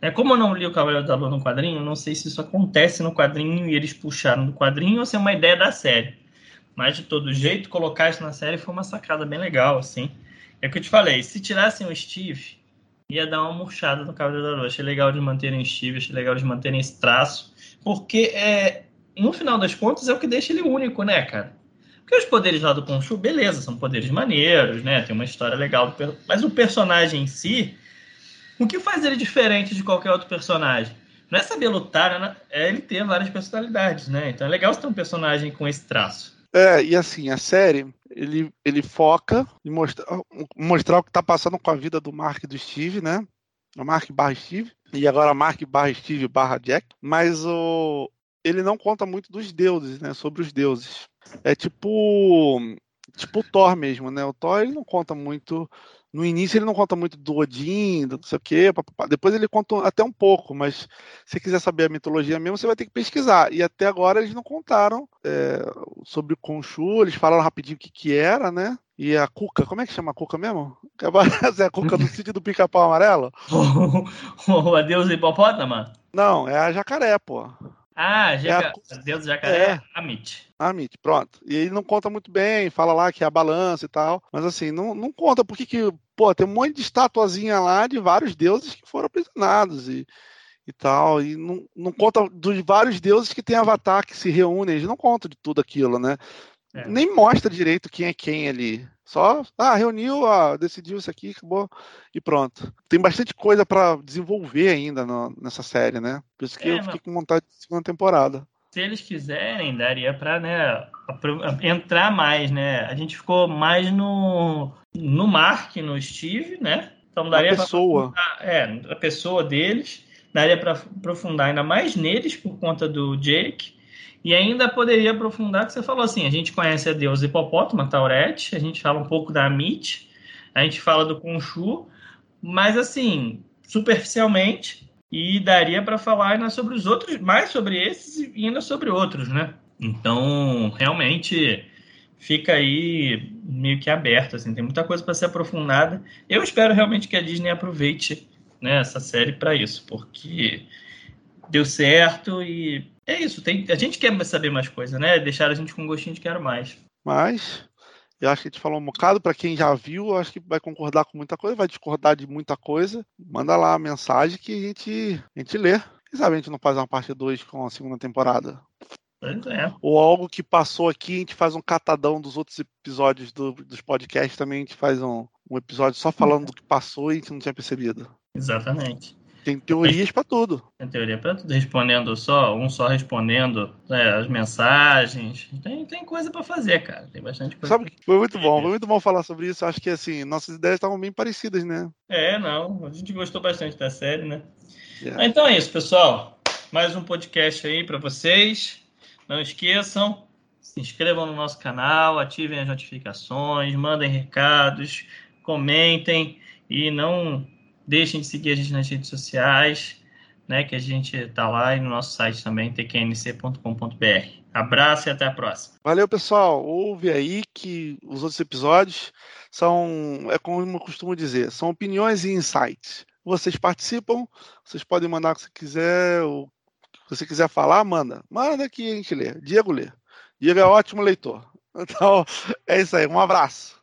É, 0.00 0.10
como 0.10 0.32
eu 0.32 0.38
não 0.38 0.54
li 0.54 0.66
o 0.66 0.72
Cavaleiro 0.72 1.06
da 1.06 1.14
Lua 1.14 1.28
no 1.28 1.42
quadrinho, 1.42 1.84
não 1.84 1.94
sei 1.94 2.14
se 2.14 2.28
isso 2.28 2.40
acontece 2.40 3.02
no 3.02 3.14
quadrinho 3.14 3.68
e 3.68 3.74
eles 3.74 3.92
puxaram 3.92 4.46
do 4.46 4.52
quadrinho 4.52 5.00
ou 5.00 5.06
se 5.06 5.16
é 5.16 5.18
uma 5.18 5.32
ideia 5.32 5.56
da 5.56 5.70
série. 5.70 6.14
Mas 6.74 6.96
de 6.96 7.02
todo 7.02 7.32
jeito, 7.32 7.68
colocar 7.68 8.08
isso 8.08 8.22
na 8.22 8.32
série 8.32 8.56
foi 8.56 8.72
uma 8.72 8.84
sacada 8.84 9.26
bem 9.26 9.38
legal, 9.38 9.78
assim. 9.78 10.10
É 10.62 10.66
o 10.66 10.70
que 10.70 10.78
eu 10.78 10.82
te 10.82 10.88
falei, 10.88 11.22
se 11.22 11.40
tirassem 11.40 11.86
o 11.86 11.94
Steve, 11.94 12.58
ia 13.10 13.26
dar 13.26 13.42
uma 13.42 13.52
murchada 13.52 14.04
no 14.04 14.12
Cavaleiro 14.12 14.46
da 14.46 14.56
Lua. 14.56 14.66
Achei 14.66 14.84
legal 14.84 15.12
de 15.12 15.20
manterem 15.20 15.64
Steve, 15.64 15.98
achei 15.98 16.14
legal 16.14 16.34
de 16.34 16.44
manterem 16.44 16.80
esse 16.80 17.00
traço, 17.00 17.52
porque 17.82 18.32
é, 18.34 18.84
no 19.16 19.32
final 19.32 19.58
das 19.58 19.74
contas 19.74 20.08
é 20.08 20.12
o 20.12 20.18
que 20.18 20.26
deixa 20.26 20.52
ele 20.52 20.62
único, 20.62 21.02
né, 21.02 21.22
cara? 21.22 21.52
Porque 22.00 22.16
os 22.16 22.24
poderes 22.24 22.62
lá 22.62 22.72
do 22.72 22.82
Khonshu, 22.82 23.16
beleza, 23.16 23.60
são 23.60 23.76
poderes 23.76 24.10
maneiros, 24.10 24.82
né? 24.84 25.02
Tem 25.02 25.14
uma 25.14 25.24
história 25.24 25.56
legal, 25.56 25.96
mas 26.28 26.44
o 26.44 26.50
personagem 26.50 27.22
em 27.22 27.26
si, 27.26 27.74
o 28.58 28.66
que 28.66 28.78
faz 28.78 29.04
ele 29.04 29.16
diferente 29.16 29.74
de 29.74 29.82
qualquer 29.82 30.12
outro 30.12 30.28
personagem? 30.28 30.94
Não 31.28 31.40
é 31.40 31.42
saber 31.42 31.68
lutar, 31.68 32.20
né? 32.20 32.36
é 32.48 32.68
ele 32.68 32.80
ter 32.80 33.04
várias 33.04 33.28
personalidades, 33.28 34.06
né? 34.06 34.30
Então 34.30 34.46
é 34.46 34.50
legal 34.50 34.72
você 34.72 34.80
ter 34.80 34.86
um 34.86 34.92
personagem 34.92 35.50
com 35.50 35.66
esse 35.66 35.84
traço. 35.84 36.36
É, 36.52 36.82
e 36.82 36.94
assim, 36.94 37.28
a 37.28 37.36
série, 37.36 37.92
ele, 38.10 38.52
ele 38.64 38.82
foca 38.82 39.46
em 39.64 39.70
mostrar, 39.70 40.06
mostrar 40.56 40.98
o 40.98 41.02
que 41.02 41.10
está 41.10 41.22
passando 41.22 41.58
com 41.58 41.70
a 41.70 41.76
vida 41.76 42.00
do 42.00 42.12
Mark 42.12 42.44
e 42.44 42.46
do 42.46 42.58
Steve, 42.58 43.00
né? 43.00 43.26
O 43.76 43.84
Mark 43.84 44.10
barra 44.10 44.34
Steve, 44.34 44.72
e 44.92 45.06
agora 45.06 45.34
Mark 45.34 45.62
barra 45.66 45.92
Steve 45.92 46.26
barra 46.28 46.58
Jack, 46.58 46.86
mas 47.00 47.44
o, 47.44 48.10
ele 48.42 48.62
não 48.62 48.78
conta 48.78 49.04
muito 49.04 49.30
dos 49.30 49.52
deuses, 49.52 50.00
né? 50.00 50.14
Sobre 50.14 50.40
os 50.40 50.52
deuses. 50.52 51.08
É 51.44 51.54
tipo 51.54 52.60
tipo 53.16 53.40
o 53.40 53.44
Thor 53.44 53.76
mesmo, 53.76 54.10
né? 54.10 54.24
O 54.24 54.32
Thor 54.32 54.62
ele 54.62 54.72
não 54.72 54.84
conta 54.84 55.14
muito 55.14 55.68
no 56.12 56.24
início 56.24 56.56
ele 56.58 56.64
não 56.64 56.74
conta 56.74 56.96
muito 56.96 57.16
do 57.16 57.36
Odin, 57.36 58.06
do 58.06 58.16
não 58.16 58.22
sei 58.22 58.36
o 58.36 58.40
quê, 58.40 58.72
depois 59.08 59.34
ele 59.34 59.48
conta 59.48 59.86
até 59.86 60.02
um 60.02 60.12
pouco, 60.12 60.54
mas 60.54 60.88
se 61.24 61.38
quiser 61.38 61.60
saber 61.60 61.84
a 61.84 61.88
mitologia 61.88 62.38
mesmo, 62.38 62.56
você 62.56 62.66
vai 62.66 62.76
ter 62.76 62.84
que 62.84 62.90
pesquisar. 62.90 63.52
E 63.52 63.62
até 63.62 63.86
agora 63.86 64.20
eles 64.20 64.34
não 64.34 64.42
contaram 64.42 65.08
é, 65.24 65.60
sobre 66.04 66.34
o 66.34 66.38
Khonshu, 66.38 67.02
eles 67.02 67.14
falaram 67.14 67.42
rapidinho 67.42 67.76
o 67.76 67.78
que, 67.78 67.90
que 67.90 68.16
era, 68.16 68.50
né? 68.50 68.78
E 68.98 69.14
a 69.14 69.28
Cuca, 69.28 69.66
como 69.66 69.82
é 69.82 69.86
que 69.86 69.92
chama 69.92 70.10
a 70.10 70.14
Cuca 70.14 70.38
mesmo? 70.38 70.76
É 71.58 71.64
a 71.64 71.70
Cuca 71.70 71.98
do 71.98 72.06
sítio 72.06 72.32
do 72.32 72.40
pica-pau 72.40 72.84
amarelo? 72.84 73.30
o 74.48 74.74
adeus 74.74 75.10
hipopótama? 75.10 75.92
Não, 76.14 76.48
é 76.48 76.56
a 76.56 76.72
jacaré, 76.72 77.18
pô. 77.18 77.50
Ah, 77.96 78.36
jaca... 78.36 78.78
é 78.90 78.94
a... 78.94 78.98
Deus 78.98 79.20
do 79.22 79.26
jacaré, 79.26 79.70
é. 79.70 79.80
Amit. 79.94 80.52
Amit, 80.58 80.98
pronto. 80.98 81.40
E 81.46 81.56
ele 81.56 81.70
não 81.70 81.82
conta 81.82 82.10
muito 82.10 82.30
bem, 82.30 82.68
fala 82.68 82.92
lá 82.92 83.10
que 83.10 83.24
é 83.24 83.26
a 83.26 83.30
balança 83.30 83.86
e 83.86 83.88
tal, 83.88 84.22
mas 84.30 84.44
assim, 84.44 84.70
não, 84.70 84.94
não 84.94 85.10
conta 85.10 85.42
porque 85.42 85.64
que, 85.64 85.90
pô, 86.14 86.34
tem 86.34 86.46
um 86.46 86.52
monte 86.52 86.74
de 86.74 86.82
estatuazinha 86.82 87.58
lá 87.58 87.86
de 87.86 87.98
vários 87.98 88.36
deuses 88.36 88.74
que 88.74 88.86
foram 88.86 89.06
aprisionados 89.06 89.88
e, 89.88 90.06
e 90.66 90.72
tal, 90.74 91.22
e 91.22 91.36
não, 91.36 91.66
não 91.74 91.90
conta 91.90 92.28
dos 92.30 92.60
vários 92.60 93.00
deuses 93.00 93.32
que 93.32 93.42
tem 93.42 93.56
avatar 93.56 94.06
que 94.06 94.16
se 94.16 94.30
reúnem, 94.30 94.76
eles 94.76 94.86
não 94.86 94.96
contam 94.96 95.28
de 95.30 95.36
tudo 95.40 95.62
aquilo, 95.62 95.98
né? 95.98 96.18
É. 96.76 96.86
Nem 96.86 97.14
mostra 97.14 97.50
direito 97.50 97.88
quem 97.88 98.06
é 98.06 98.12
quem 98.12 98.48
ali. 98.48 98.86
Só, 99.02 99.44
ah, 99.56 99.76
reuniu, 99.76 100.26
ah, 100.26 100.56
decidiu 100.56 100.98
isso 100.98 101.10
aqui, 101.10 101.30
acabou 101.30 101.70
e 102.14 102.20
pronto. 102.20 102.72
Tem 102.88 103.00
bastante 103.00 103.32
coisa 103.32 103.64
para 103.64 103.96
desenvolver 104.04 104.68
ainda 104.68 105.06
no, 105.06 105.32
nessa 105.40 105.62
série, 105.62 106.00
né? 106.00 106.22
Por 106.36 106.44
isso 106.44 106.58
que 106.58 106.68
é, 106.68 106.78
eu 106.78 106.82
fiquei 106.82 106.98
com 106.98 107.14
vontade 107.14 107.44
de 107.46 107.54
segunda 107.54 107.84
temporada. 107.84 108.46
Se 108.72 108.80
eles 108.80 109.00
quiserem, 109.00 109.76
daria 109.76 110.12
para, 110.12 110.40
né, 110.40 110.88
entrar 111.62 112.10
mais, 112.10 112.50
né? 112.50 112.80
A 112.86 112.94
gente 112.96 113.16
ficou 113.16 113.46
mais 113.46 113.90
no 113.92 114.72
no 114.92 115.26
Mark, 115.26 115.76
no 115.76 116.00
Steve, 116.02 116.58
né? 116.60 116.92
Então 117.12 117.30
daria 117.30 117.52
a 117.52 117.56
pessoa. 117.56 118.12
é, 118.40 118.64
a 118.90 118.96
pessoa 118.96 119.44
deles, 119.44 120.04
daria 120.34 120.58
para 120.58 120.72
aprofundar 120.72 121.48
ainda 121.48 121.62
mais 121.62 121.94
neles 121.94 122.36
por 122.36 122.58
conta 122.58 122.88
do 122.88 123.16
Jake 123.16 123.75
e 124.24 124.34
ainda 124.34 124.68
poderia 124.68 125.12
aprofundar 125.12 125.66
que 125.66 125.72
você 125.72 125.82
falou 125.82 126.02
assim, 126.02 126.26
a 126.26 126.30
gente 126.30 126.52
conhece 126.52 126.88
a 126.88 126.92
deusa 126.92 127.26
hipopótamo, 127.26 127.88
Taurete, 127.88 128.56
a 128.56 128.58
gente 128.58 128.80
fala 128.80 128.98
um 128.98 129.06
pouco 129.06 129.32
da 129.32 129.46
Amit, 129.46 130.10
a 130.54 130.62
gente 130.62 130.80
fala 130.80 131.04
do 131.04 131.20
Khonshu, 131.20 131.86
mas 132.42 132.76
assim, 132.76 133.42
superficialmente, 133.62 134.86
e 135.10 135.38
daria 135.38 135.82
para 135.82 135.98
falar 135.98 136.32
ainda 136.32 136.50
sobre 136.50 136.74
os 136.74 136.86
outros, 136.86 137.18
mais 137.18 137.50
sobre 137.50 137.80
esses 137.80 138.30
e 138.34 138.46
ainda 138.46 138.60
sobre 138.60 138.90
outros, 138.90 139.28
né? 139.28 139.54
Então, 139.78 140.70
realmente 140.76 141.64
fica 142.18 142.54
aí 142.54 143.32
meio 143.44 143.78
que 143.78 143.90
aberto, 143.90 144.36
assim, 144.36 144.54
tem 144.54 144.64
muita 144.64 144.82
coisa 144.82 145.04
para 145.04 145.14
ser 145.14 145.26
aprofundada. 145.26 146.02
Eu 146.28 146.42
espero 146.42 146.74
realmente 146.74 147.08
que 147.08 147.16
a 147.16 147.20
Disney 147.20 147.50
aproveite 147.50 148.28
né, 148.60 148.80
essa 148.80 148.98
série 148.98 149.32
para 149.32 149.54
isso, 149.54 149.84
porque 149.86 150.62
deu 151.48 151.64
certo 151.64 152.42
e 152.42 152.90
é 153.06 153.20
isso, 153.20 153.42
tem, 153.42 153.64
a 153.68 153.74
gente 153.74 153.98
quer 153.98 154.24
saber 154.24 154.50
mais 154.50 154.68
coisa, 154.68 154.98
né? 154.98 155.18
Deixar 155.18 155.50
a 155.50 155.54
gente 155.54 155.74
com 155.74 155.82
um 155.82 155.86
gostinho 155.86 156.14
de 156.14 156.20
quero 156.20 156.42
mais. 156.42 156.76
Mas 157.04 157.64
eu 158.20 158.30
acho 158.30 158.42
que 158.42 158.48
a 158.48 158.50
gente 158.50 158.60
falou 158.60 158.80
um 158.80 158.84
bocado. 158.84 159.20
Para 159.20 159.34
quem 159.34 159.56
já 159.56 159.74
viu, 159.74 160.08
eu 160.08 160.16
acho 160.16 160.32
que 160.32 160.40
vai 160.40 160.58
concordar 160.58 161.04
com 161.04 161.16
muita 161.16 161.36
coisa, 161.36 161.56
vai 161.56 161.68
discordar 161.68 162.16
de 162.16 162.26
muita 162.26 162.56
coisa. 162.56 163.04
Manda 163.18 163.56
lá 163.56 163.74
a 163.74 163.78
mensagem 163.78 164.38
que 164.38 164.52
a 164.52 164.68
gente, 164.68 165.24
a 165.36 165.38
gente 165.38 165.58
lê. 165.58 165.78
Quem 166.10 166.18
sabe 166.18 166.34
a 166.34 166.36
gente 166.38 166.50
não 166.50 166.58
faz 166.58 166.76
uma 166.76 166.86
parte 166.86 167.12
2 167.12 167.44
com 167.44 167.66
a 167.66 167.70
segunda 167.70 167.98
temporada? 167.98 168.60
É. 169.22 169.72
Ou 169.80 169.98
algo 169.98 170.28
que 170.28 170.42
passou 170.42 170.88
aqui, 170.88 171.16
a 171.16 171.18
gente 171.18 171.34
faz 171.34 171.54
um 171.54 171.60
catadão 171.60 172.20
dos 172.20 172.36
outros 172.36 172.58
episódios 172.58 173.32
do, 173.32 173.52
dos 173.52 173.80
podcasts 173.80 174.36
também, 174.36 174.58
a 174.58 174.60
gente 174.60 174.76
faz 174.76 175.02
um, 175.02 175.26
um 175.50 175.56
episódio 175.56 175.98
só 175.98 176.12
falando 176.12 176.46
do 176.46 176.52
que 176.52 176.62
passou 176.62 177.10
e 177.10 177.14
a 177.14 177.16
gente 177.16 177.32
não 177.32 177.38
tinha 177.38 177.54
percebido. 177.54 178.08
Exatamente. 178.34 179.15
Tem 179.46 179.60
teorias 179.60 180.10
para 180.10 180.24
tudo. 180.24 180.60
Tem 180.76 180.88
teoria 180.88 181.16
para 181.16 181.36
tudo, 181.36 181.52
respondendo 181.52 182.16
só, 182.16 182.56
um 182.56 182.68
só 182.68 182.88
respondendo 182.88 183.72
é, 183.88 184.14
as 184.14 184.26
mensagens. 184.26 185.48
Tem, 185.62 185.86
tem 185.86 186.04
coisa 186.04 186.32
para 186.32 186.42
fazer, 186.42 186.80
cara. 186.80 187.08
Tem 187.12 187.22
bastante 187.22 187.54
coisa. 187.54 187.72
Sabe, 187.72 187.92
foi 188.04 188.18
muito 188.18 188.40
bom, 188.40 188.60
foi 188.60 188.70
muito 188.70 188.88
bom 188.88 188.98
falar 188.98 189.22
sobre 189.22 189.46
isso. 189.46 189.64
Acho 189.64 189.80
que 189.80 189.88
assim, 189.88 190.24
nossas 190.24 190.56
ideias 190.56 190.74
estavam 190.74 190.98
bem 190.98 191.12
parecidas, 191.12 191.62
né? 191.62 191.88
É, 192.08 192.36
não. 192.40 192.86
A 192.86 192.90
gente 192.90 193.12
gostou 193.12 193.40
bastante 193.40 193.78
da 193.78 193.88
série, 193.88 194.24
né? 194.24 194.42
Yeah. 195.00 195.24
Então 195.24 195.46
é 195.46 195.56
isso, 195.56 195.70
pessoal. 195.70 196.40
Mais 196.72 196.96
um 196.96 197.04
podcast 197.04 197.64
aí 197.68 197.86
para 197.86 197.98
vocês. 197.98 198.82
Não 199.28 199.40
esqueçam, 199.40 200.26
se 200.60 200.80
inscrevam 200.80 201.24
no 201.24 201.36
nosso 201.36 201.60
canal, 201.60 202.18
ativem 202.18 202.58
as 202.58 202.66
notificações, 202.66 203.72
mandem 203.76 204.10
recados, 204.10 205.06
comentem 205.44 206.40
e 206.68 206.90
não 206.90 207.46
deixem 207.86 208.20
de 208.20 208.26
seguir 208.26 208.52
a 208.52 208.54
gente 208.56 208.72
nas 208.72 208.88
redes 208.88 209.08
sociais, 209.08 209.96
né? 210.48 210.64
Que 210.64 210.74
a 210.74 210.78
gente 210.78 211.16
está 211.16 211.48
lá 211.48 211.76
e 211.76 211.80
no 211.80 211.90
nosso 211.90 212.16
site 212.16 212.42
também, 212.42 212.72
tqnc.com.br. 212.72 214.46
Abraço 214.52 215.08
e 215.08 215.12
até 215.12 215.26
a 215.26 215.30
próxima. 215.30 215.76
Valeu, 215.84 216.08
pessoal. 216.08 216.64
Ouve 216.64 217.10
aí 217.10 217.42
que 217.52 217.98
os 218.04 218.22
outros 218.22 218.40
episódios 218.40 219.12
são, 219.50 220.28
é 220.30 220.38
como 220.38 220.64
eu 220.66 220.80
costumo 220.80 221.14
dizer, 221.14 221.50
são 221.52 221.68
opiniões 221.68 222.24
e 222.24 222.32
insights. 222.32 223.04
Vocês 223.24 223.56
participam, 223.56 224.26
vocês 224.64 224.82
podem 224.82 225.08
mandar 225.08 225.32
o 225.32 225.34
que 225.34 225.42
você 225.42 225.50
quiser, 225.52 226.22
o 226.22 226.46
que 226.92 227.10
você 227.10 227.26
quiser 227.26 227.48
falar, 227.48 227.84
manda. 227.84 228.24
Manda 228.30 228.68
que 228.68 228.90
a 228.90 228.94
gente 228.94 229.14
lê. 229.14 229.34
Diego 229.40 229.72
lê. 229.72 229.90
Diego 230.40 230.60
é 230.60 230.64
ótimo 230.64 231.02
leitor. 231.02 231.44
Então, 231.78 232.24
é 232.66 232.80
isso 232.80 232.96
aí. 232.96 233.06
Um 233.06 233.20
abraço. 233.20 233.75